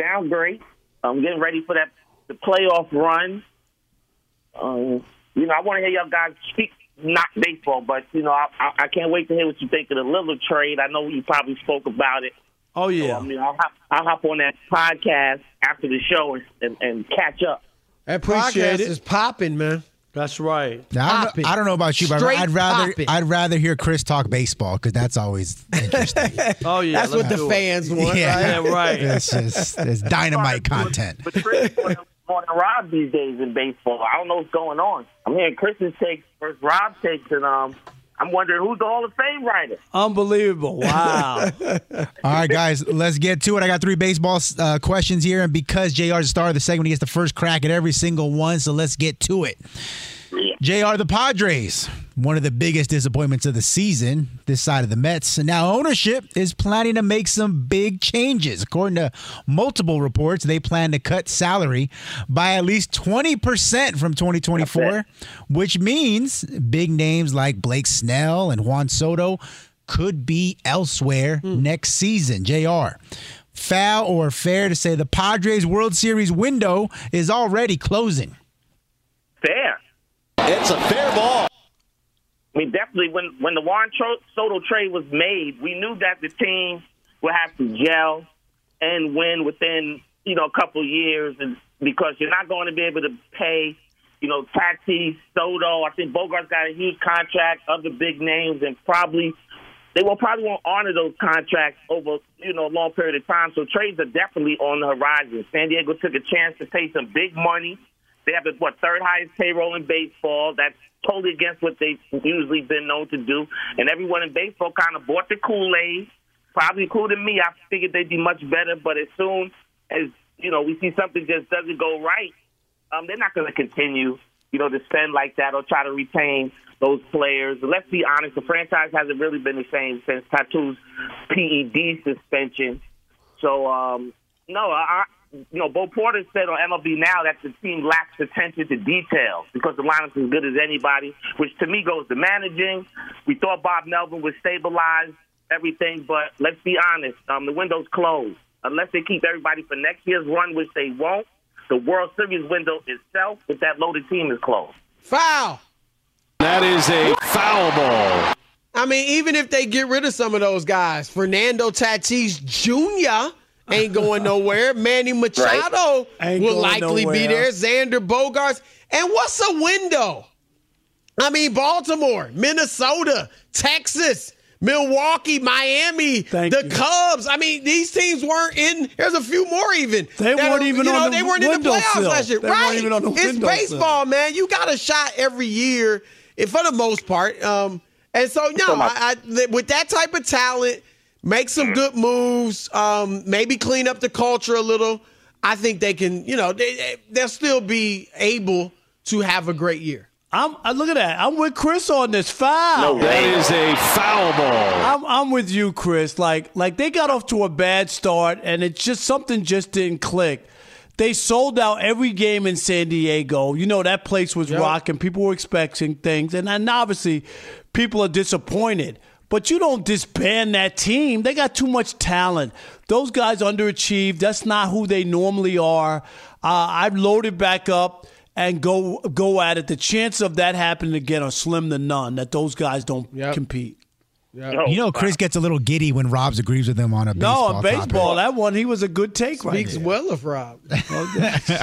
Sound 0.00 0.30
great. 0.30 0.62
I'm 1.04 1.20
getting 1.20 1.40
ready 1.40 1.62
for 1.66 1.74
that 1.74 1.90
the 2.28 2.34
playoff 2.34 2.90
run. 2.92 3.42
Um, 4.60 5.04
you 5.34 5.46
know, 5.46 5.54
I 5.54 5.60
want 5.60 5.78
to 5.78 5.86
hear 5.86 5.90
y'all 5.90 6.08
guys 6.08 6.32
speak 6.52 6.70
not 7.04 7.26
baseball, 7.38 7.80
but 7.80 8.04
you 8.12 8.22
know, 8.22 8.32
I, 8.32 8.46
I, 8.58 8.84
I 8.84 8.88
can't 8.88 9.10
wait 9.10 9.28
to 9.28 9.34
hear 9.34 9.46
what 9.46 9.60
you 9.60 9.68
think 9.68 9.90
of 9.90 9.96
the 9.96 10.02
Lillard 10.04 10.40
trade. 10.48 10.78
I 10.78 10.86
know 10.90 11.06
you 11.08 11.22
probably 11.22 11.56
spoke 11.62 11.86
about 11.86 12.24
it. 12.24 12.32
Oh 12.74 12.88
yeah. 12.88 13.08
So, 13.08 13.16
I 13.16 13.20
mean, 13.22 13.38
I'll 13.38 13.54
hop, 13.58 13.72
I'll 13.90 14.04
hop 14.04 14.24
on 14.24 14.38
that 14.38 14.54
podcast 14.72 15.40
after 15.62 15.88
the 15.88 15.98
show 16.10 16.34
and, 16.34 16.44
and, 16.62 16.76
and 16.80 17.08
catch 17.10 17.42
up. 17.42 17.62
That 18.06 18.16
Appreciate 18.16 18.62
podcast 18.62 18.74
it. 18.74 18.80
is 18.80 18.98
popping, 18.98 19.56
man. 19.58 19.82
That's 20.14 20.38
right. 20.40 20.84
Now, 20.92 21.08
I, 21.08 21.24
don't 21.24 21.36
know, 21.38 21.48
I 21.48 21.56
don't 21.56 21.64
know 21.64 21.72
about 21.72 21.98
you, 21.98 22.06
but 22.08 22.18
Straight 22.18 22.38
I'd 22.38 22.50
rather 22.50 22.88
poppin'. 22.88 23.06
I'd 23.08 23.24
rather 23.24 23.56
hear 23.56 23.76
Chris 23.76 24.02
talk 24.04 24.28
baseball 24.28 24.74
because 24.76 24.92
that's 24.92 25.16
always 25.16 25.64
interesting. 25.72 26.32
Oh 26.66 26.80
yeah. 26.80 27.00
That's 27.00 27.14
what 27.14 27.28
the 27.30 27.36
do 27.36 27.46
it. 27.46 27.50
fans 27.50 27.90
want, 27.90 28.16
Yeah. 28.18 28.34
right? 28.56 28.64
Yeah, 28.64 28.70
right. 28.72 29.00
It's 29.02 29.30
just 29.30 29.78
it's 29.78 30.02
dynamite 30.02 30.64
content. 30.64 31.20
But 32.34 32.46
Chris, 32.46 32.54
more 32.54 32.56
than 32.56 32.56
to 32.56 32.60
Rob 32.60 32.90
these 32.90 33.12
days 33.12 33.40
in 33.40 33.54
baseball. 33.54 34.02
I 34.02 34.16
don't 34.16 34.28
know 34.28 34.36
what's 34.36 34.50
going 34.50 34.80
on. 34.80 35.06
I'm 35.26 35.34
hearing 35.34 35.56
Chris's 35.56 35.92
takes 36.02 36.24
versus 36.40 36.60
Rob's 36.62 36.96
takes, 37.02 37.30
and 37.30 37.44
um, 37.44 37.74
I'm 38.18 38.32
wondering 38.32 38.66
who's 38.66 38.78
the 38.78 38.84
Hall 38.84 39.04
of 39.04 39.12
Fame 39.14 39.44
writer. 39.44 39.78
Unbelievable! 39.92 40.80
Wow. 40.80 41.50
All 41.60 42.06
right, 42.24 42.50
guys, 42.50 42.86
let's 42.86 43.18
get 43.18 43.42
to 43.42 43.56
it. 43.56 43.62
I 43.62 43.66
got 43.66 43.80
three 43.80 43.96
baseball 43.96 44.40
uh, 44.58 44.78
questions 44.80 45.24
here, 45.24 45.42
and 45.42 45.52
because 45.52 45.92
JR's 45.94 46.26
the 46.26 46.28
star 46.28 46.48
of 46.48 46.54
the 46.54 46.60
segment, 46.60 46.86
he 46.86 46.90
gets 46.90 47.00
the 47.00 47.06
first 47.06 47.34
crack 47.34 47.64
at 47.64 47.70
every 47.70 47.92
single 47.92 48.32
one. 48.32 48.60
So 48.60 48.72
let's 48.72 48.96
get 48.96 49.20
to 49.20 49.44
it. 49.44 49.58
JR, 50.60 50.96
the 50.96 51.06
Padres, 51.06 51.88
one 52.14 52.36
of 52.36 52.42
the 52.42 52.50
biggest 52.50 52.88
disappointments 52.88 53.46
of 53.46 53.54
the 53.54 53.62
season, 53.62 54.28
this 54.46 54.62
side 54.62 54.84
of 54.84 54.90
the 54.90 54.96
Mets. 54.96 55.36
And 55.38 55.46
now 55.46 55.72
ownership 55.72 56.24
is 56.34 56.54
planning 56.54 56.94
to 56.94 57.02
make 57.02 57.28
some 57.28 57.66
big 57.66 58.00
changes. 58.00 58.62
According 58.62 58.96
to 58.96 59.12
multiple 59.46 60.00
reports, 60.00 60.44
they 60.44 60.58
plan 60.58 60.92
to 60.92 60.98
cut 60.98 61.28
salary 61.28 61.90
by 62.28 62.54
at 62.54 62.64
least 62.64 62.92
20% 62.92 63.98
from 63.98 64.14
2024, 64.14 65.04
which 65.48 65.78
means 65.78 66.44
big 66.44 66.90
names 66.90 67.34
like 67.34 67.60
Blake 67.60 67.86
Snell 67.86 68.50
and 68.50 68.64
Juan 68.64 68.88
Soto 68.88 69.38
could 69.86 70.24
be 70.24 70.56
elsewhere 70.64 71.38
hmm. 71.38 71.62
next 71.62 71.92
season. 71.92 72.44
JR. 72.44 72.96
Foul 73.52 74.06
or 74.06 74.30
fair 74.30 74.70
to 74.70 74.74
say 74.74 74.94
the 74.94 75.04
Padres 75.04 75.66
World 75.66 75.94
Series 75.94 76.32
window 76.32 76.88
is 77.12 77.28
already 77.28 77.76
closing? 77.76 78.36
Fair. 79.44 79.81
It's 80.44 80.70
a 80.70 80.80
fair 80.88 81.14
ball. 81.14 81.46
I 82.54 82.58
mean, 82.58 82.72
definitely 82.72 83.10
when 83.10 83.36
when 83.40 83.54
the 83.54 83.60
Juan 83.60 83.90
Soto 84.34 84.60
trade 84.68 84.90
was 84.90 85.04
made, 85.12 85.62
we 85.62 85.74
knew 85.78 85.94
that 86.00 86.20
the 86.20 86.28
team 86.28 86.82
would 87.22 87.32
have 87.32 87.56
to 87.58 87.84
gel 87.84 88.26
and 88.80 89.14
win 89.14 89.44
within 89.44 90.00
you 90.24 90.34
know 90.34 90.46
a 90.46 90.50
couple 90.50 90.84
years, 90.84 91.36
and 91.38 91.56
because 91.80 92.14
you're 92.18 92.30
not 92.30 92.48
going 92.48 92.66
to 92.66 92.72
be 92.72 92.82
able 92.82 93.02
to 93.02 93.16
pay, 93.38 93.76
you 94.20 94.28
know, 94.28 94.44
Tatis, 94.54 95.16
Soto. 95.32 95.84
I 95.84 95.90
think 95.94 96.12
Bogaerts 96.12 96.50
got 96.50 96.68
a 96.68 96.74
huge 96.74 96.98
contract, 96.98 97.62
other 97.68 97.90
big 97.90 98.20
names, 98.20 98.62
and 98.62 98.76
probably 98.84 99.32
they 99.94 100.02
will 100.02 100.16
probably 100.16 100.44
won't 100.44 100.62
honor 100.64 100.92
those 100.92 101.14
contracts 101.20 101.78
over 101.88 102.18
you 102.38 102.52
know 102.52 102.66
a 102.66 102.72
long 102.74 102.90
period 102.92 103.14
of 103.14 103.26
time. 103.28 103.52
So 103.54 103.64
trades 103.64 104.00
are 104.00 104.10
definitely 104.10 104.58
on 104.58 104.80
the 104.80 104.88
horizon. 104.88 105.46
San 105.52 105.68
Diego 105.68 105.92
took 105.94 106.14
a 106.14 106.24
chance 106.34 106.58
to 106.58 106.66
pay 106.66 106.90
some 106.92 107.12
big 107.14 107.36
money. 107.36 107.78
They 108.26 108.32
have 108.32 108.44
the 108.44 108.52
what 108.58 108.78
third 108.80 109.02
highest 109.02 109.32
payroll 109.38 109.74
in 109.74 109.86
baseball. 109.86 110.54
That's 110.56 110.76
totally 111.06 111.34
against 111.34 111.62
what 111.62 111.76
they've 111.80 111.98
usually 112.24 112.62
been 112.62 112.86
known 112.86 113.08
to 113.08 113.16
do. 113.16 113.46
And 113.78 113.88
everyone 113.90 114.22
in 114.22 114.32
baseball 114.32 114.72
kind 114.72 114.96
of 114.96 115.06
bought 115.06 115.28
the 115.28 115.36
Kool 115.36 115.74
Aid, 115.74 116.08
probably 116.54 116.84
including 116.84 117.24
me. 117.24 117.40
I 117.42 117.52
figured 117.70 117.92
they'd 117.92 118.08
be 118.08 118.18
much 118.18 118.40
better, 118.48 118.76
but 118.82 118.96
as 118.98 119.08
soon 119.16 119.50
as 119.90 120.08
you 120.38 120.50
know 120.50 120.62
we 120.62 120.78
see 120.80 120.92
something 120.98 121.26
just 121.26 121.50
doesn't 121.50 121.78
go 121.78 122.00
right, 122.00 122.32
um, 122.92 123.06
they're 123.06 123.16
not 123.16 123.34
going 123.34 123.46
to 123.46 123.52
continue, 123.52 124.18
you 124.52 124.58
know, 124.58 124.68
to 124.68 124.78
spend 124.86 125.12
like 125.12 125.36
that 125.36 125.54
or 125.54 125.62
try 125.62 125.82
to 125.84 125.92
retain 125.92 126.52
those 126.80 127.00
players. 127.10 127.58
Let's 127.62 127.88
be 127.90 128.04
honest, 128.04 128.34
the 128.34 128.42
franchise 128.42 128.90
hasn't 128.92 129.20
really 129.20 129.38
been 129.38 129.56
the 129.56 129.66
same 129.72 130.02
since 130.04 130.24
Tatis's 130.30 130.76
PED 131.28 132.02
suspension. 132.04 132.82
So, 133.40 133.66
um, 133.66 134.12
no, 134.48 134.70
I, 134.70 135.04
you 135.32 135.58
know, 135.58 135.68
Bo 135.68 135.86
Porter 135.86 136.22
said 136.32 136.48
on 136.48 136.58
MLB 136.70 136.98
Now 136.98 137.24
that 137.24 137.36
the 137.42 137.52
team 137.62 137.84
lacks 137.84 138.18
attention 138.20 138.68
to 138.68 138.76
details 138.76 139.46
because 139.52 139.76
the 139.76 139.82
lineup's 139.82 140.16
as 140.16 140.30
good 140.30 140.44
as 140.44 140.54
anybody, 140.62 141.14
which 141.38 141.50
to 141.58 141.66
me 141.66 141.82
goes 141.84 142.06
to 142.08 142.14
managing. 142.14 142.86
We 143.26 143.36
thought 143.36 143.62
Bob 143.62 143.84
Melvin 143.86 144.22
would 144.22 144.34
stabilize 144.40 145.12
everything, 145.50 146.04
but 146.06 146.32
let's 146.38 146.60
be 146.64 146.76
honest, 146.78 147.16
um, 147.28 147.46
the 147.46 147.52
window's 147.52 147.86
closed. 147.92 148.36
Unless 148.64 148.88
they 148.92 149.02
keep 149.02 149.24
everybody 149.24 149.62
for 149.62 149.76
next 149.76 150.06
year's 150.06 150.26
run, 150.26 150.54
which 150.54 150.68
they 150.74 150.90
won't, 150.90 151.26
the 151.68 151.76
World 151.76 152.10
Series 152.16 152.48
window 152.48 152.82
itself 152.86 153.40
with 153.48 153.60
that 153.60 153.78
loaded 153.78 154.08
team 154.08 154.30
is 154.30 154.38
closed. 154.42 154.76
Foul. 154.98 155.60
That 156.38 156.62
is 156.62 156.88
a 156.90 157.14
foul 157.22 157.70
ball. 157.70 158.34
I 158.74 158.86
mean, 158.86 159.06
even 159.08 159.34
if 159.34 159.50
they 159.50 159.66
get 159.66 159.88
rid 159.88 160.04
of 160.04 160.14
some 160.14 160.34
of 160.34 160.40
those 160.40 160.64
guys, 160.64 161.08
Fernando 161.08 161.70
Tatis 161.70 162.42
Jr. 162.44 163.34
ain't 163.72 163.92
going 163.92 164.22
nowhere. 164.22 164.74
Manny 164.74 165.12
Machado 165.12 166.06
Ain't 166.20 166.42
will 166.42 166.60
going 166.60 166.80
likely 166.82 167.06
be 167.06 167.26
there. 167.26 167.50
Xander 167.50 168.04
Bogaerts. 168.06 168.60
And 168.90 169.08
what's 169.10 169.40
a 169.40 169.52
window? 169.62 170.26
I 171.20 171.30
mean, 171.30 171.52
Baltimore, 171.54 172.30
Minnesota, 172.34 173.28
Texas, 173.52 174.32
Milwaukee, 174.60 175.38
Miami, 175.40 176.20
the 176.22 176.68
Cubs. 176.70 177.26
I 177.26 177.36
mean, 177.36 177.64
these 177.64 177.90
teams 177.90 178.24
weren't 178.24 178.56
in. 178.56 178.88
There's 178.96 179.14
a 179.14 179.20
few 179.22 179.44
more 179.50 179.72
even. 179.74 180.08
They 180.18 180.34
weren't 180.34 180.62
are- 180.62 180.62
even 180.62 180.86
you 180.86 180.92
know, 180.92 181.04
on 181.04 181.10
the 181.10 181.16
They 181.16 181.22
weren't 181.22 181.42
in 181.44 181.62
the 181.62 181.68
playoffs 181.68 181.94
windowsill. 181.96 182.10
last 182.10 182.30
year. 182.30 182.38
They 182.40 182.48
weren't 182.48 182.60
right? 182.60 182.78
even 182.78 182.92
on 182.92 183.02
the 183.02 183.10
it's 183.10 183.24
windowsill. 183.24 183.48
baseball, 183.48 184.06
man. 184.06 184.34
You 184.34 184.48
got 184.48 184.72
a 184.72 184.76
shot 184.78 185.12
every 185.16 185.46
year, 185.46 186.02
and 186.38 186.48
for 186.48 186.62
the 186.62 186.72
most 186.72 187.06
part. 187.06 187.42
Um, 187.42 187.82
and 188.14 188.30
so 188.30 188.50
no, 188.56 188.74
I, 188.76 189.16
I, 189.26 189.46
with 189.50 189.66
that 189.68 189.88
type 189.88 190.14
of 190.14 190.26
talent, 190.26 190.82
make 191.22 191.48
some 191.48 191.72
good 191.72 191.94
moves. 191.94 192.68
Um, 192.74 193.22
maybe 193.26 193.56
clean 193.56 193.88
up 193.88 194.00
the 194.00 194.08
culture 194.08 194.54
a 194.54 194.60
little. 194.62 195.00
I 195.42 195.56
think 195.56 195.80
they 195.80 195.94
can. 195.94 196.24
You 196.24 196.36
know, 196.36 196.52
they, 196.52 196.76
they- 196.76 196.96
they'll 197.10 197.28
still 197.28 197.60
be 197.60 198.08
able 198.16 198.72
to 199.06 199.20
have 199.20 199.48
a 199.48 199.54
great 199.54 199.80
year. 199.82 200.08
I'm 200.34 200.56
I, 200.64 200.72
look 200.72 200.88
at 200.88 200.94
that. 200.94 201.20
I'm 201.20 201.36
with 201.36 201.54
Chris 201.54 201.90
on 201.90 202.10
this 202.10 202.30
foul. 202.30 202.94
That 202.96 203.22
is 203.22 203.50
a 203.50 203.76
foul 203.76 204.32
ball. 204.32 204.96
I'm, 204.96 205.04
I'm 205.04 205.30
with 205.30 205.50
you, 205.50 205.72
Chris. 205.74 206.18
Like 206.18 206.50
like 206.54 206.78
they 206.78 206.90
got 206.90 207.10
off 207.10 207.26
to 207.26 207.44
a 207.44 207.50
bad 207.50 207.90
start, 207.90 208.38
and 208.42 208.62
it's 208.64 208.82
just 208.82 209.04
something 209.04 209.44
just 209.44 209.72
didn't 209.72 210.00
click. 210.00 210.48
They 210.96 211.12
sold 211.12 211.58
out 211.58 211.82
every 211.82 212.12
game 212.12 212.46
in 212.46 212.56
San 212.56 212.88
Diego. 212.88 213.52
You 213.54 213.66
know 213.66 213.82
that 213.82 214.04
place 214.06 214.34
was 214.34 214.50
rocking. 214.50 214.96
People 214.98 215.22
were 215.24 215.32
expecting 215.34 215.96
things, 215.96 216.32
and, 216.32 216.48
and 216.48 216.68
obviously, 216.70 217.24
people 217.74 218.00
are 218.02 218.08
disappointed. 218.08 219.00
But 219.32 219.48
you 219.48 219.58
don't 219.58 219.82
disband 219.82 220.54
that 220.54 220.76
team. 220.76 221.22
They 221.22 221.32
got 221.32 221.54
too 221.54 221.66
much 221.66 221.98
talent. 221.98 222.52
Those 222.88 223.10
guys 223.10 223.38
underachieved. 223.38 224.18
That's 224.18 224.44
not 224.44 224.68
who 224.68 224.86
they 224.86 225.04
normally 225.04 225.56
are. 225.56 226.02
Uh, 226.44 226.66
I've 226.68 226.94
loaded 226.98 227.38
back 227.38 227.70
up 227.70 228.06
and 228.36 228.60
go 228.60 228.98
go 228.98 229.40
at 229.40 229.56
it. 229.56 229.68
The 229.68 229.76
chance 229.76 230.20
of 230.20 230.36
that 230.36 230.54
happening 230.54 230.92
again 230.92 231.22
are 231.22 231.30
slim 231.30 231.70
to 231.70 231.78
none. 231.78 232.16
That 232.16 232.30
those 232.30 232.54
guys 232.54 232.84
don't 232.84 233.08
compete. 233.32 233.78
You 234.34 234.76
know, 234.76 234.92
Chris 234.92 235.16
gets 235.16 235.34
a 235.34 235.40
little 235.40 235.58
giddy 235.58 235.92
when 235.92 236.10
Robs 236.10 236.38
agrees 236.38 236.68
with 236.68 236.78
him 236.78 236.92
on 236.92 237.08
a 237.08 237.14
No, 237.14 237.20
baseball. 237.22 237.54
on 237.56 237.62
baseball, 237.62 238.14
topic. 238.16 238.16
that 238.16 238.34
one 238.34 238.54
he 238.54 238.66
was 238.66 238.82
a 238.82 238.88
good 238.88 239.14
take 239.14 239.46
right 239.46 239.54
Speaks 239.54 239.76
there. 239.76 239.82
well 239.86 240.10
of 240.10 240.26
Rob. 240.26 240.60
All 240.90 241.06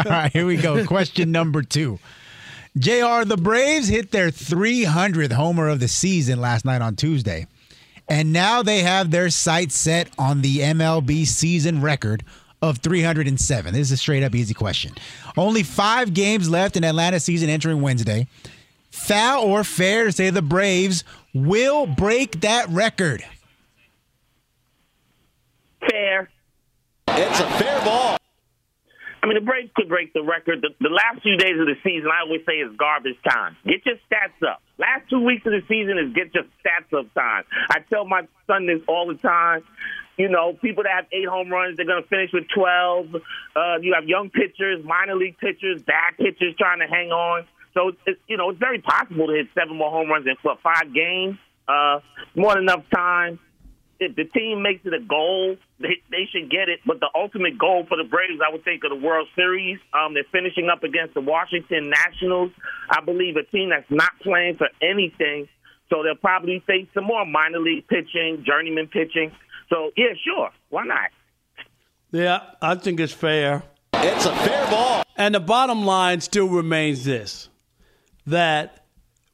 right, 0.07 0.31
here 0.33 0.47
we 0.47 0.57
go. 0.57 0.83
Question 0.87 1.31
number 1.31 1.61
two. 1.61 1.99
JR, 2.79 3.25
the 3.25 3.37
Braves 3.39 3.87
hit 3.87 4.09
their 4.09 4.29
300th 4.29 5.33
homer 5.33 5.67
of 5.69 5.79
the 5.79 5.87
season 5.87 6.41
last 6.41 6.65
night 6.65 6.81
on 6.81 6.95
Tuesday. 6.95 7.45
And 8.09 8.33
now 8.33 8.63
they 8.63 8.79
have 8.79 9.11
their 9.11 9.29
sights 9.29 9.77
set 9.77 10.09
on 10.17 10.41
the 10.41 10.59
MLB 10.59 11.27
season 11.27 11.81
record 11.81 12.23
of 12.61 12.79
307. 12.79 13.73
This 13.73 13.81
is 13.87 13.91
a 13.91 13.97
straight 13.97 14.23
up 14.23 14.33
easy 14.35 14.53
question. 14.53 14.93
Only 15.37 15.63
five 15.63 16.13
games 16.13 16.49
left 16.49 16.75
in 16.75 16.83
Atlanta 16.83 17.19
season 17.19 17.49
entering 17.49 17.81
Wednesday. 17.81 18.27
Foul 18.89 19.43
or 19.43 19.63
fair 19.63 20.05
to 20.05 20.11
say 20.11 20.29
the 20.31 20.41
Braves 20.41 21.03
will 21.33 21.85
break 21.85 22.41
that 22.41 22.67
record? 22.69 23.23
Fair. 25.87 26.29
It's 27.07 27.39
a 27.39 27.49
fair 27.51 27.79
ball. 27.85 28.18
I 29.21 29.27
mean, 29.27 29.35
the 29.35 29.45
Braves 29.45 29.69
could 29.75 29.89
break 29.89 30.13
the 30.13 30.23
record. 30.23 30.61
The, 30.61 30.69
the 30.79 30.89
last 30.89 31.21
few 31.21 31.35
days 31.35 31.59
of 31.59 31.67
the 31.67 31.75
season, 31.83 32.07
I 32.07 32.23
always 32.23 32.41
say, 32.45 32.53
is 32.53 32.75
garbage 32.77 33.17
time. 33.27 33.57
Get 33.65 33.85
your 33.85 33.95
stats 34.07 34.39
up. 34.47 34.61
Last 34.77 35.09
two 35.09 35.19
weeks 35.19 35.45
of 35.45 35.51
the 35.51 35.61
season 35.67 35.97
is 35.99 36.13
get 36.13 36.33
your 36.33 36.45
stats 36.63 36.97
up 36.97 37.13
time. 37.13 37.43
I 37.69 37.79
tell 37.89 38.05
my 38.05 38.27
son 38.47 38.67
this 38.67 38.81
all 38.87 39.07
the 39.07 39.15
time. 39.15 39.63
You 40.17 40.29
know, 40.29 40.53
people 40.53 40.83
that 40.83 40.91
have 40.91 41.05
eight 41.11 41.27
home 41.27 41.49
runs, 41.49 41.77
they're 41.77 41.85
going 41.85 42.03
to 42.03 42.07
finish 42.07 42.31
with 42.33 42.47
12. 42.53 43.15
Uh, 43.55 43.79
you 43.81 43.93
have 43.93 44.05
young 44.07 44.29
pitchers, 44.29 44.83
minor 44.83 45.15
league 45.15 45.37
pitchers, 45.37 45.81
bad 45.83 46.15
pitchers 46.17 46.55
trying 46.57 46.79
to 46.79 46.87
hang 46.87 47.11
on. 47.11 47.45
So, 47.73 47.91
it's, 48.05 48.19
you 48.27 48.37
know, 48.37 48.49
it's 48.49 48.59
very 48.59 48.79
possible 48.79 49.27
to 49.27 49.33
hit 49.33 49.47
seven 49.53 49.77
more 49.77 49.91
home 49.91 50.09
runs 50.09 50.27
in, 50.27 50.35
what, 50.41 50.59
five 50.61 50.93
games? 50.93 51.37
Uh, 51.67 51.99
more 52.35 52.55
than 52.55 52.63
enough 52.63 52.83
time 52.93 53.39
if 53.99 54.15
the 54.15 54.25
team 54.25 54.61
makes 54.61 54.85
it 54.85 54.93
a 54.93 54.99
goal, 54.99 55.57
they, 55.79 56.01
they 56.09 56.27
should 56.31 56.49
get 56.49 56.69
it. 56.69 56.79
But 56.85 56.99
the 56.99 57.09
ultimate 57.13 57.57
goal 57.57 57.85
for 57.87 57.97
the 57.97 58.03
Braves, 58.03 58.39
I 58.45 58.51
would 58.51 58.63
think, 58.63 58.83
of 58.83 58.91
the 58.91 59.05
World 59.05 59.27
Series. 59.35 59.77
Um, 59.93 60.13
they're 60.13 60.23
finishing 60.31 60.69
up 60.69 60.83
against 60.83 61.13
the 61.13 61.21
Washington 61.21 61.89
Nationals. 61.89 62.51
I 62.89 63.01
believe 63.01 63.35
a 63.35 63.43
team 63.43 63.69
that's 63.69 63.89
not 63.89 64.11
playing 64.21 64.55
for 64.55 64.69
anything. 64.81 65.47
So 65.89 66.03
they'll 66.03 66.15
probably 66.15 66.63
face 66.65 66.87
some 66.93 67.05
more 67.05 67.25
minor 67.25 67.59
league 67.59 67.87
pitching, 67.87 68.43
journeyman 68.45 68.87
pitching. 68.87 69.31
So 69.69 69.91
yeah, 69.97 70.13
sure, 70.23 70.49
why 70.69 70.85
not? 70.85 71.11
Yeah, 72.11 72.41
I 72.61 72.75
think 72.75 72.99
it's 72.99 73.13
fair. 73.13 73.63
It's 73.93 74.25
a 74.25 74.35
fair 74.35 74.69
ball. 74.71 75.03
And 75.17 75.35
the 75.35 75.39
bottom 75.39 75.85
line 75.85 76.21
still 76.21 76.47
remains 76.47 77.03
this 77.03 77.49
that 78.27 78.85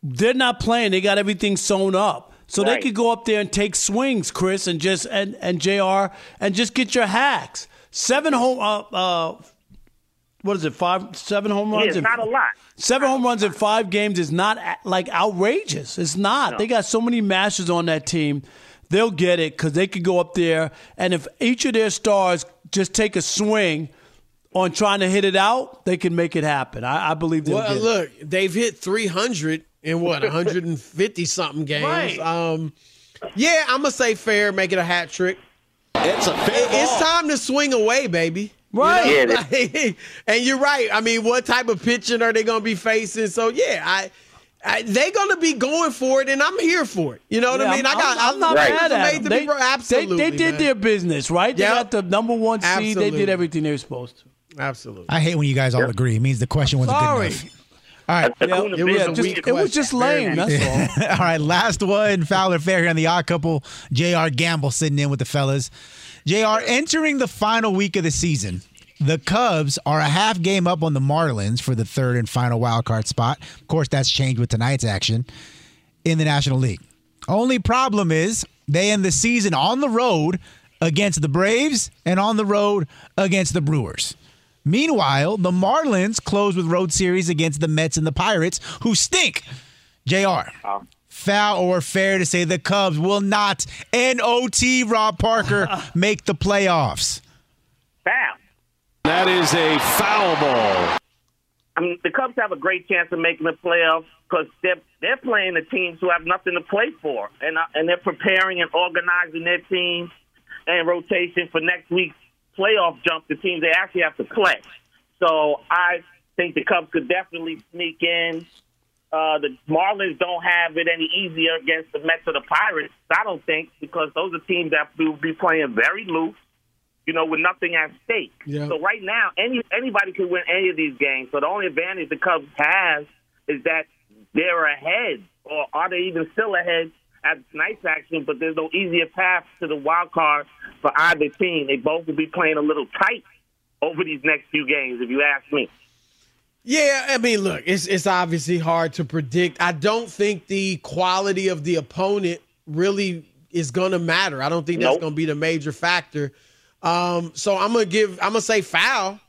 they're 0.02 0.34
not 0.34 0.60
playing. 0.60 0.92
They 0.92 1.02
got 1.02 1.18
everything 1.18 1.58
sewn 1.58 1.94
up. 1.96 2.34
So 2.48 2.64
they 2.64 2.80
could 2.80 2.94
go 2.96 3.12
up 3.12 3.26
there 3.26 3.42
and 3.42 3.52
take 3.52 3.76
swings, 3.76 4.32
Chris, 4.32 4.68
and 4.68 4.80
just 4.80 5.06
and, 5.10 5.36
and 5.42 5.60
JR 5.60 6.14
and 6.40 6.54
just 6.54 6.74
get 6.74 6.94
your 6.96 7.06
hacks. 7.08 7.68
Seven 7.92 8.34
home 8.34 8.60
uh, 8.60 8.80
uh 8.92 9.42
what 10.42 10.58
is 10.58 10.64
it? 10.64 10.74
Five, 10.76 11.16
seven 11.18 11.50
home 11.52 11.72
Yeah, 11.72 11.78
runs. 11.78 11.88
it's 11.88 11.98
in- 11.98 12.04
not 12.04 12.20
a 12.20 12.26
lot. 12.26 12.50
Seven 12.76 13.08
home 13.10 13.24
runs 13.24 13.42
in 13.42 13.52
five 13.52 13.90
games 13.90 14.20
is 14.20 14.32
not 14.32 14.60
like 14.84 15.10
outrageous. 15.10 15.98
It's 15.98 16.16
not. 16.16 16.60
They 16.60 16.68
got 16.68 16.86
so 16.86 17.02
many 17.02 17.20
masters 17.20 17.70
on 17.70 17.88
that 17.88 18.06
team. 18.06 18.44
They'll 18.90 19.10
get 19.10 19.40
it 19.40 19.54
because 19.58 19.74
they 19.74 19.88
could 19.88 20.04
go 20.04 20.20
up 20.20 20.36
there, 20.36 20.70
and 20.98 21.16
if 21.16 21.28
each 21.40 21.66
of 21.66 21.74
their 21.74 21.90
stars 21.90 22.46
just 22.72 22.94
take 22.94 23.16
a 23.16 23.22
swing 23.24 23.90
on 24.54 24.72
trying 24.72 25.00
to 25.00 25.10
hit 25.10 25.26
it 25.26 25.36
out, 25.36 25.84
they 25.86 25.98
can 25.98 26.16
make 26.16 26.36
it 26.36 26.44
happen. 26.44 26.84
I, 26.84 27.12
I 27.12 27.14
believe 27.16 27.46
they'll 27.46 27.56
Well, 27.56 27.68
get 27.74 27.78
it. 27.78 27.84
look, 27.84 28.30
they've 28.30 28.54
hit 28.54 28.78
300 28.78 29.66
in 29.86 30.02
what 30.02 30.24
150 30.24 31.26
something 31.26 31.64
games. 31.64 31.86
Right. 31.86 32.20
Um, 32.20 32.74
yeah, 33.36 33.64
I'm 33.70 33.82
gonna 33.82 33.92
say 33.92 34.16
fair, 34.16 34.52
make 34.52 34.72
it 34.72 34.78
a 34.80 34.84
hat 34.84 35.10
trick. 35.10 35.38
It's 35.96 36.28
a 36.28 36.34
fair 36.36 36.56
It- 36.64 36.70
It's 36.72 37.00
time 37.00 37.30
to 37.30 37.38
swing 37.38 37.72
away, 37.72 38.08
baby. 38.08 38.52
You 38.74 38.82
Right. 38.82 39.06
know, 39.30 39.34
Yeah, 39.36 39.36
like, 39.52 39.98
and 40.28 40.44
you're 40.44 40.58
right. 40.58 40.90
I 40.92 41.00
mean, 41.00 41.24
what 41.24 41.46
type 41.46 41.70
of 41.70 41.82
pitching 41.82 42.22
are 42.22 42.34
they 42.34 42.44
going 42.44 42.60
to 42.60 42.64
be 42.66 42.76
facing? 42.76 43.28
So 43.28 43.48
yeah, 43.48 43.82
I, 43.86 44.12
I 44.66 44.82
they're 44.82 45.12
going 45.12 45.30
to 45.30 45.38
be 45.38 45.54
going 45.54 45.92
for 45.92 46.22
it, 46.22 46.28
and 46.28 46.42
I'm 46.44 46.60
here 46.60 46.84
for 46.84 47.16
it. 47.16 47.22
You 47.30 47.40
know 47.40 47.52
what 47.52 47.62
Yeah, 47.62 47.72
I 47.72 47.76
mean? 47.78 47.86
I'm, 47.86 47.98
I 47.98 48.02
got. 48.02 48.18
I'm, 48.20 48.34
I'm 48.34 48.40
not 48.42 48.56
Right. 48.58 48.70
mad 48.74 48.92
at 48.92 49.02
Made 49.14 49.16
them. 49.18 49.24
to 49.24 49.30
They, 49.30 49.46
be, 49.46 49.52
absolutely. 49.58 50.18
they, 50.18 50.30
they 50.32 50.38
did 50.38 50.52
man. 50.56 50.62
their 50.62 50.76
business, 50.76 51.32
right? 51.32 51.56
They 51.56 51.64
Yep. 51.64 51.74
got 51.76 51.92
the 51.92 52.02
number 52.02 52.34
one 52.34 52.60
seed. 52.62 52.98
They 52.98 53.12
did 53.12 53.30
everything 53.30 53.64
they 53.64 53.72
were 53.72 53.78
supposed 53.78 54.18
to. 54.18 54.24
Absolutely. 54.62 55.06
I 55.10 55.20
hate 55.22 55.36
when 55.36 55.48
you 55.48 55.56
guys 55.56 55.74
all 55.76 55.84
agree. 55.84 56.16
It 56.16 56.22
means 56.22 56.40
the 56.40 56.48
question 56.48 56.80
wasn't 56.80 56.98
Sorry. 56.98 57.30
good 57.30 57.42
enough. 57.44 57.65
All 58.08 58.22
right. 58.22 58.34
Yeah, 58.40 58.62
It 58.78 58.84
was 58.84 59.18
just- 59.18 59.48
it 59.48 59.52
was 59.54 59.72
just 59.72 59.94
lame. 59.94 60.36
That's 60.36 60.64
all. 61.00 61.04
all 61.12 61.18
right, 61.18 61.42
last 61.42 61.82
one. 61.82 62.24
Foul 62.24 62.54
or 62.54 62.60
Fair 62.60 62.82
here 62.82 62.90
on 62.90 62.96
the 62.96 63.08
Odd 63.08 63.26
Couple. 63.28 63.64
JR 63.92 64.30
Gamble 64.30 64.72
sitting 64.72 65.00
in 65.00 65.10
with 65.10 65.20
the 65.20 65.26
fellas. 65.26 65.72
Jr. 66.26 66.60
Entering 66.66 67.18
the 67.18 67.28
final 67.28 67.74
week 67.74 67.96
of 67.96 68.04
the 68.04 68.12
season, 68.12 68.62
the 69.00 69.18
Cubs 69.20 69.78
are 69.86 70.00
a 70.00 70.06
half 70.06 70.42
game 70.42 70.68
up 70.68 70.84
on 70.84 70.94
the 70.94 71.00
Marlins 71.00 71.62
for 71.62 71.76
the 71.76 71.86
third 71.86 72.16
and 72.18 72.28
final 72.30 72.60
wild 72.60 72.86
card 72.86 73.08
spot. 73.08 73.40
Of 73.62 73.68
course, 73.68 73.88
that's 73.88 74.10
changed 74.10 74.40
with 74.40 74.50
tonight's 74.50 74.84
action 74.84 75.26
in 76.04 76.18
the 76.18 76.26
National 76.26 76.58
League. 76.60 76.82
Only 77.28 77.60
problem 77.60 78.12
is 78.12 78.46
they 78.68 78.92
end 78.92 79.04
the 79.04 79.12
season 79.12 79.54
on 79.54 79.82
the 79.82 79.90
road 79.90 80.40
against 80.82 81.22
the 81.22 81.30
Braves 81.30 81.90
and 82.06 82.20
on 82.20 82.38
the 82.38 82.46
road 82.46 82.88
against 83.18 83.54
the 83.54 83.62
Brewers. 83.62 84.16
Meanwhile, 84.66 85.38
the 85.38 85.52
Marlins 85.52 86.22
close 86.22 86.56
with 86.56 86.66
road 86.66 86.92
series 86.92 87.30
against 87.30 87.62
the 87.62 87.68
Mets 87.68 87.98
and 87.98 88.06
the 88.06 88.12
Pirates, 88.12 88.60
who 88.82 88.96
stink. 88.96 89.44
JR. 90.08 90.50
Foul 91.08 91.62
or 91.62 91.82
fair 91.82 92.18
to 92.18 92.26
say 92.26 92.44
the 92.44 92.60
Cubs 92.60 93.00
will 93.00 93.22
not, 93.22 93.66
N-O-T, 93.94 94.84
Rob 94.84 95.18
Parker, 95.18 95.68
make 95.96 96.26
the 96.26 96.36
playoffs. 96.36 97.22
Foul. 98.04 98.38
That 99.04 99.28
is 99.28 99.54
a 99.54 99.80
foul 99.80 100.36
ball. 100.36 100.98
I 101.78 101.82
mean, 101.82 102.00
the 102.04 102.10
Cubs 102.10 102.34
have 102.38 102.52
a 102.52 102.56
great 102.56 102.88
chance 102.88 103.10
of 103.12 103.20
making 103.20 103.46
the 103.46 103.54
playoffs 103.64 104.06
because 104.30 104.48
they're 104.64 104.82
they're 105.02 105.18
playing 105.18 105.54
the 105.54 105.62
teams 105.62 106.00
who 106.02 106.10
have 106.10 106.26
nothing 106.26 106.54
to 106.54 106.62
play 106.62 106.90
for, 107.02 107.30
and 107.42 107.58
uh, 107.58 107.62
and 107.76 107.88
they're 107.88 107.98
preparing 107.98 108.62
and 108.62 108.72
organizing 108.74 109.44
their 109.44 109.60
teams 109.60 110.10
and 110.66 110.88
rotation 110.88 111.50
for 111.52 111.62
next 111.62 111.92
week's 111.92 112.16
playoff 112.58 113.02
jump. 113.08 113.28
The 113.28 113.36
teams 113.36 113.62
they 113.62 113.72
actually 113.76 114.02
have 114.02 114.18
to 114.18 114.24
play. 114.24 114.62
So 115.20 115.62
I 115.70 116.04
think 116.36 116.56
the 116.56 116.64
Cubs 116.64 116.90
could 116.92 117.08
definitely 117.08 117.64
sneak 117.72 118.02
in. 118.02 118.46
Uh, 119.12 119.40
the 119.40 119.58
Marlins 119.70 120.20
don't 120.20 120.44
have 120.44 120.76
it 120.76 120.88
any 120.94 121.06
easier 121.06 121.56
against 121.56 121.94
the 121.94 122.00
Mets 122.00 122.28
or 122.28 122.34
the 122.34 122.42
Pirates. 122.42 122.94
I 123.10 123.24
don't 123.24 123.46
think 123.46 123.70
because 123.80 124.10
those 124.14 124.34
are 124.34 124.40
teams 124.40 124.72
that 124.72 124.90
will 124.98 125.16
be 125.16 125.34
playing 125.34 125.74
very 125.74 126.06
loose 126.06 126.36
you 127.06 127.14
know, 127.14 127.26
with 127.26 127.40
nothing 127.40 127.76
at 127.76 127.92
stake. 128.04 128.34
Yeah. 128.46 128.68
So 128.68 128.80
right 128.80 129.02
now, 129.02 129.30
any 129.38 129.62
anybody 129.72 130.12
could 130.14 130.30
win 130.30 130.42
any 130.50 130.70
of 130.70 130.76
these 130.76 130.98
games. 130.98 131.30
So 131.32 131.40
the 131.40 131.48
only 131.48 131.68
advantage 131.68 132.10
the 132.10 132.18
Cubs 132.18 132.48
has 132.58 133.06
is 133.48 133.64
that 133.64 133.84
they're 134.34 134.66
ahead, 134.66 135.24
or 135.44 135.68
are 135.72 135.90
they 135.90 136.10
even 136.10 136.28
still 136.34 136.56
ahead 136.56 136.92
at 137.26 137.38
tonight's 137.52 137.84
action? 137.84 138.24
But 138.26 138.40
there's 138.40 138.56
no 138.56 138.70
easier 138.74 139.08
path 139.08 139.44
to 139.60 139.68
the 139.68 139.76
wild 139.76 140.12
card 140.12 140.46
for 140.82 140.92
either 140.96 141.30
team. 141.30 141.68
They 141.68 141.78
both 141.78 142.08
will 142.08 142.16
be 142.16 142.28
playing 142.28 142.58
a 142.58 142.62
little 142.62 142.86
tight 142.98 143.24
over 143.82 144.04
these 144.04 144.22
next 144.24 144.46
few 144.52 144.66
games, 144.68 145.02
if 145.02 145.10
you 145.10 145.22
ask 145.24 145.44
me. 145.52 145.70
Yeah, 146.64 147.08
I 147.10 147.18
mean, 147.20 147.40
look, 147.42 147.64
it's 147.66 147.86
it's 147.86 148.08
obviously 148.08 148.58
hard 148.58 148.94
to 148.94 149.06
predict. 149.06 149.62
I 149.62 149.72
don't 149.72 150.10
think 150.10 150.48
the 150.48 150.78
quality 150.78 151.48
of 151.50 151.64
the 151.64 151.76
opponent 151.76 152.42
really 152.66 153.24
is 153.52 153.70
going 153.72 153.92
to 153.92 154.00
matter. 154.00 154.42
I 154.42 154.50
don't 154.50 154.66
think 154.66 154.82
that's 154.82 154.94
Nope. 154.94 155.02
going 155.02 155.14
to 155.14 155.16
be 155.16 155.26
the 155.26 155.36
major 155.36 155.72
factor. 155.72 156.32
Um, 156.82 157.32
so 157.36 157.56
I'm 157.58 157.72
gonna 157.74 157.86
give. 157.86 158.14
I'm 158.22 158.30
gonna 158.34 158.42
say 158.42 158.62
foul. 158.62 159.20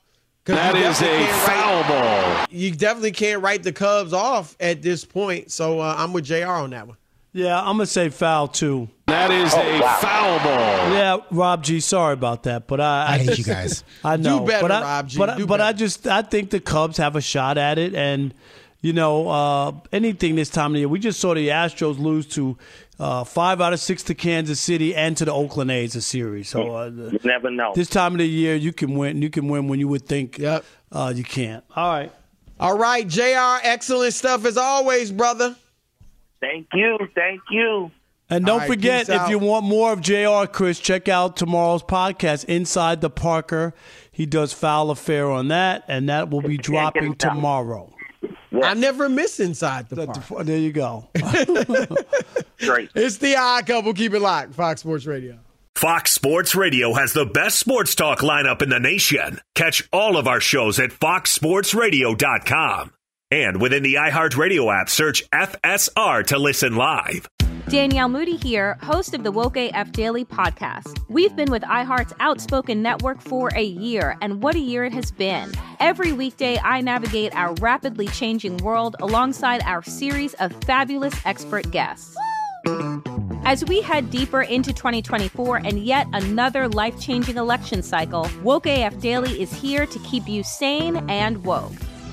'cause 0.44 0.54
That 0.56 0.74
you 0.76 0.80
a 0.80 0.92
can't 0.94 1.48
write- 1.48 1.56
foul 1.56 1.82
ball. 1.88 2.46
You 2.50 2.70
definitely 2.70 3.10
can't 3.12 3.42
write 3.42 3.62
the 3.64 3.72
Cubs 3.72 4.12
off 4.12 4.56
at 4.60 4.80
this 4.80 5.04
point. 5.04 5.50
So 5.50 5.80
uh, 5.80 5.94
I'm 5.98 6.12
with 6.12 6.24
Jr. 6.26 6.46
on 6.46 6.70
that 6.70 6.86
one. 6.86 6.96
Yeah, 7.36 7.58
I'm 7.60 7.76
gonna 7.76 7.86
say 7.86 8.08
foul 8.08 8.48
too. 8.48 8.88
That 9.06 9.30
is 9.30 9.52
a 9.52 9.80
foul 10.00 10.38
ball. 10.38 10.92
Yeah, 10.92 11.18
Rob 11.30 11.62
G. 11.62 11.80
Sorry 11.80 12.14
about 12.14 12.44
that, 12.44 12.66
but 12.66 12.80
I, 12.80 13.14
I 13.14 13.18
hate 13.18 13.38
you 13.38 13.44
guys. 13.44 13.84
I 14.04 14.16
know, 14.16 14.40
better, 14.44 14.62
but 14.62 14.72
I, 14.72 14.80
Rob 14.80 15.08
G. 15.08 15.18
But, 15.18 15.30
I- 15.30 15.44
but 15.44 15.60
I 15.60 15.72
just 15.72 16.06
I 16.06 16.22
think 16.22 16.50
the 16.50 16.60
Cubs 16.60 16.96
have 16.96 17.14
a 17.14 17.20
shot 17.20 17.58
at 17.58 17.78
it, 17.78 17.94
and 17.94 18.32
you 18.80 18.92
know 18.94 19.28
uh, 19.28 19.72
anything 19.92 20.34
this 20.34 20.48
time 20.48 20.72
of 20.72 20.78
year. 20.78 20.88
We 20.88 20.98
just 20.98 21.20
saw 21.20 21.34
the 21.34 21.48
Astros 21.48 21.98
lose 21.98 22.26
to 22.28 22.56
uh, 22.98 23.24
five 23.24 23.60
out 23.60 23.74
of 23.74 23.80
six 23.80 24.02
to 24.04 24.14
Kansas 24.14 24.58
City 24.58 24.94
and 24.94 25.14
to 25.18 25.26
the 25.26 25.32
Oakland 25.32 25.70
A's 25.70 25.94
a 25.94 26.00
series. 26.02 26.48
So 26.48 26.74
uh, 26.74 26.86
You 26.86 27.20
never 27.22 27.50
know. 27.50 27.72
this 27.74 27.90
time 27.90 28.12
of 28.14 28.18
the 28.18 28.26
year, 28.28 28.54
you 28.56 28.72
can 28.72 28.94
win. 28.96 29.20
You 29.20 29.28
can 29.28 29.48
win 29.48 29.68
when 29.68 29.78
you 29.78 29.88
would 29.88 30.06
think 30.06 30.38
Yep. 30.38 30.64
uh, 30.90 31.12
you 31.14 31.22
can't. 31.22 31.62
All 31.76 31.90
right. 31.92 32.10
All 32.58 32.78
right, 32.78 33.06
Jr. 33.06 33.58
Excellent 33.62 34.14
stuff 34.14 34.46
as 34.46 34.56
always, 34.56 35.12
brother. 35.12 35.54
Thank 36.46 36.68
you, 36.74 36.98
thank 37.14 37.40
you. 37.50 37.90
And 38.28 38.44
don't 38.44 38.54
All 38.54 38.58
right, 38.60 38.68
forget, 38.68 39.08
if 39.08 39.14
out. 39.14 39.30
you 39.30 39.38
want 39.38 39.64
more 39.64 39.92
of 39.92 40.00
JR, 40.00 40.46
Chris, 40.52 40.80
check 40.80 41.08
out 41.08 41.36
tomorrow's 41.36 41.82
podcast, 41.82 42.44
Inside 42.46 43.00
the 43.00 43.10
Parker. 43.10 43.72
He 44.10 44.26
does 44.26 44.52
Foul 44.52 44.90
or 44.90 44.96
Fair 44.96 45.30
on 45.30 45.48
that, 45.48 45.84
and 45.86 46.08
that 46.08 46.30
will 46.30 46.42
be 46.42 46.56
dropping 46.56 47.12
it 47.12 47.24
out. 47.24 47.34
tomorrow. 47.34 47.92
I 48.62 48.74
never 48.74 49.08
miss 49.08 49.38
inside 49.38 49.88
the 49.88 50.06
Parker. 50.06 50.22
There 50.44 50.58
you 50.58 50.72
go. 50.72 51.08
Great. 52.58 52.90
It's 52.94 53.18
the 53.18 53.36
odd 53.36 53.66
couple. 53.66 53.92
Keep 53.92 54.14
it 54.14 54.20
locked. 54.20 54.54
Fox 54.54 54.80
Sports 54.80 55.06
Radio. 55.06 55.38
Fox 55.76 56.12
Sports 56.12 56.54
Radio 56.54 56.94
has 56.94 57.12
the 57.12 57.26
best 57.26 57.58
sports 57.58 57.94
talk 57.94 58.20
lineup 58.20 58.62
in 58.62 58.70
the 58.70 58.80
nation. 58.80 59.40
Catch 59.54 59.86
all 59.92 60.16
of 60.16 60.26
our 60.26 60.40
shows 60.40 60.80
at 60.80 60.90
foxsportsradio.com. 60.90 62.92
And 63.30 63.60
within 63.60 63.82
the 63.82 63.94
iHeartRadio 63.94 64.72
app, 64.72 64.88
search 64.88 65.28
FSR 65.30 66.26
to 66.26 66.38
listen 66.38 66.76
live. 66.76 67.28
Danielle 67.68 68.08
Moody 68.08 68.36
here, 68.36 68.78
host 68.82 69.14
of 69.14 69.24
the 69.24 69.32
Woke 69.32 69.56
AF 69.56 69.90
Daily 69.90 70.24
podcast. 70.24 71.00
We've 71.08 71.34
been 71.34 71.50
with 71.50 71.64
iHeart's 71.64 72.12
Outspoken 72.20 72.82
Network 72.82 73.20
for 73.20 73.50
a 73.56 73.64
year, 73.64 74.16
and 74.22 74.40
what 74.40 74.54
a 74.54 74.60
year 74.60 74.84
it 74.84 74.92
has 74.92 75.10
been. 75.10 75.50
Every 75.80 76.12
weekday, 76.12 76.56
I 76.58 76.80
navigate 76.82 77.34
our 77.34 77.52
rapidly 77.54 78.06
changing 78.06 78.58
world 78.58 78.94
alongside 79.00 79.60
our 79.62 79.82
series 79.82 80.34
of 80.34 80.52
fabulous 80.62 81.14
expert 81.26 81.68
guests. 81.72 82.16
As 83.44 83.64
we 83.64 83.80
head 83.80 84.10
deeper 84.10 84.42
into 84.42 84.72
2024 84.72 85.56
and 85.56 85.80
yet 85.80 86.06
another 86.12 86.68
life 86.68 87.00
changing 87.00 87.38
election 87.38 87.82
cycle, 87.82 88.30
Woke 88.44 88.66
AF 88.66 89.00
Daily 89.00 89.42
is 89.42 89.52
here 89.52 89.84
to 89.86 89.98
keep 90.00 90.28
you 90.28 90.44
sane 90.44 91.04
and 91.10 91.44
woke. 91.44 91.72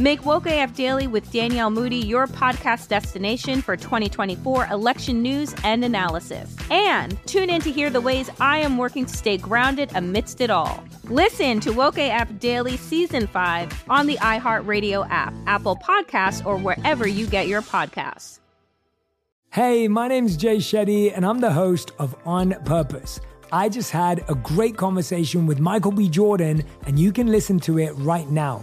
Make 0.00 0.24
Woke 0.24 0.46
AF 0.46 0.74
Daily 0.74 1.08
with 1.08 1.28
Danielle 1.32 1.70
Moody 1.70 1.96
your 1.96 2.28
podcast 2.28 2.86
destination 2.86 3.60
for 3.60 3.76
2024 3.76 4.68
election 4.68 5.22
news 5.22 5.52
and 5.64 5.84
analysis. 5.84 6.54
And 6.70 7.18
tune 7.26 7.50
in 7.50 7.60
to 7.62 7.72
hear 7.72 7.90
the 7.90 8.00
ways 8.00 8.30
I 8.38 8.58
am 8.58 8.78
working 8.78 9.06
to 9.06 9.16
stay 9.16 9.36
grounded 9.36 9.90
amidst 9.96 10.40
it 10.40 10.50
all. 10.50 10.84
Listen 11.02 11.58
to 11.58 11.72
Woke 11.72 11.98
AF 11.98 12.38
Daily 12.38 12.76
Season 12.76 13.26
5 13.26 13.86
on 13.90 14.06
the 14.06 14.14
iHeartRadio 14.18 15.04
app, 15.10 15.34
Apple 15.48 15.74
Podcasts, 15.74 16.46
or 16.46 16.56
wherever 16.56 17.08
you 17.08 17.26
get 17.26 17.48
your 17.48 17.62
podcasts. 17.62 18.38
Hey, 19.50 19.88
my 19.88 20.06
name's 20.06 20.36
Jay 20.36 20.58
Shetty, 20.58 21.12
and 21.12 21.26
I'm 21.26 21.40
the 21.40 21.52
host 21.52 21.90
of 21.98 22.14
On 22.24 22.52
Purpose. 22.64 23.18
I 23.50 23.68
just 23.68 23.90
had 23.90 24.24
a 24.28 24.36
great 24.36 24.76
conversation 24.76 25.44
with 25.44 25.58
Michael 25.58 25.90
B. 25.90 26.08
Jordan, 26.08 26.62
and 26.86 27.00
you 27.00 27.10
can 27.10 27.26
listen 27.26 27.58
to 27.60 27.80
it 27.80 27.90
right 27.96 28.30
now. 28.30 28.62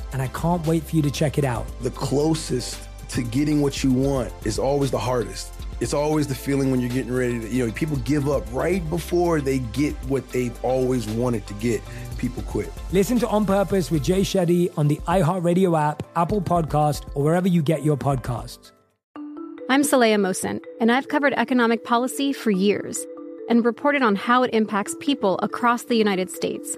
and 0.13 0.21
I 0.21 0.27
can't 0.27 0.65
wait 0.65 0.83
for 0.83 0.95
you 0.95 1.01
to 1.01 1.11
check 1.11 1.37
it 1.37 1.43
out. 1.43 1.65
The 1.81 1.91
closest 1.91 2.87
to 3.09 3.23
getting 3.23 3.61
what 3.61 3.83
you 3.83 3.91
want 3.91 4.31
is 4.45 4.57
always 4.57 4.91
the 4.91 4.99
hardest. 4.99 5.53
It's 5.79 5.93
always 5.93 6.27
the 6.27 6.35
feeling 6.35 6.69
when 6.69 6.79
you're 6.79 6.91
getting 6.91 7.11
ready 7.11 7.39
to, 7.39 7.47
you 7.49 7.65
know, 7.65 7.73
people 7.73 7.97
give 7.97 8.29
up 8.29 8.43
right 8.53 8.87
before 8.89 9.41
they 9.41 9.59
get 9.59 9.95
what 10.05 10.29
they've 10.29 10.57
always 10.63 11.07
wanted 11.07 11.47
to 11.47 11.53
get. 11.55 11.81
People 12.17 12.43
quit. 12.43 12.71
Listen 12.91 13.17
to 13.19 13.27
On 13.27 13.45
Purpose 13.45 13.89
with 13.89 14.03
Jay 14.03 14.21
Shetty 14.21 14.71
on 14.77 14.87
the 14.87 14.97
iHeartRadio 15.07 15.79
app, 15.79 16.03
Apple 16.15 16.39
Podcast, 16.39 17.09
or 17.15 17.23
wherever 17.23 17.47
you 17.47 17.63
get 17.63 17.83
your 17.83 17.97
podcasts. 17.97 18.71
I'm 19.69 19.81
Saleha 19.81 20.19
Mohsin, 20.19 20.61
and 20.79 20.91
I've 20.91 21.07
covered 21.07 21.33
economic 21.33 21.83
policy 21.83 22.31
for 22.31 22.51
years 22.51 23.05
and 23.49 23.65
reported 23.65 24.03
on 24.03 24.15
how 24.15 24.43
it 24.43 24.53
impacts 24.53 24.95
people 24.99 25.39
across 25.41 25.83
the 25.83 25.95
United 25.95 26.29
States. 26.29 26.77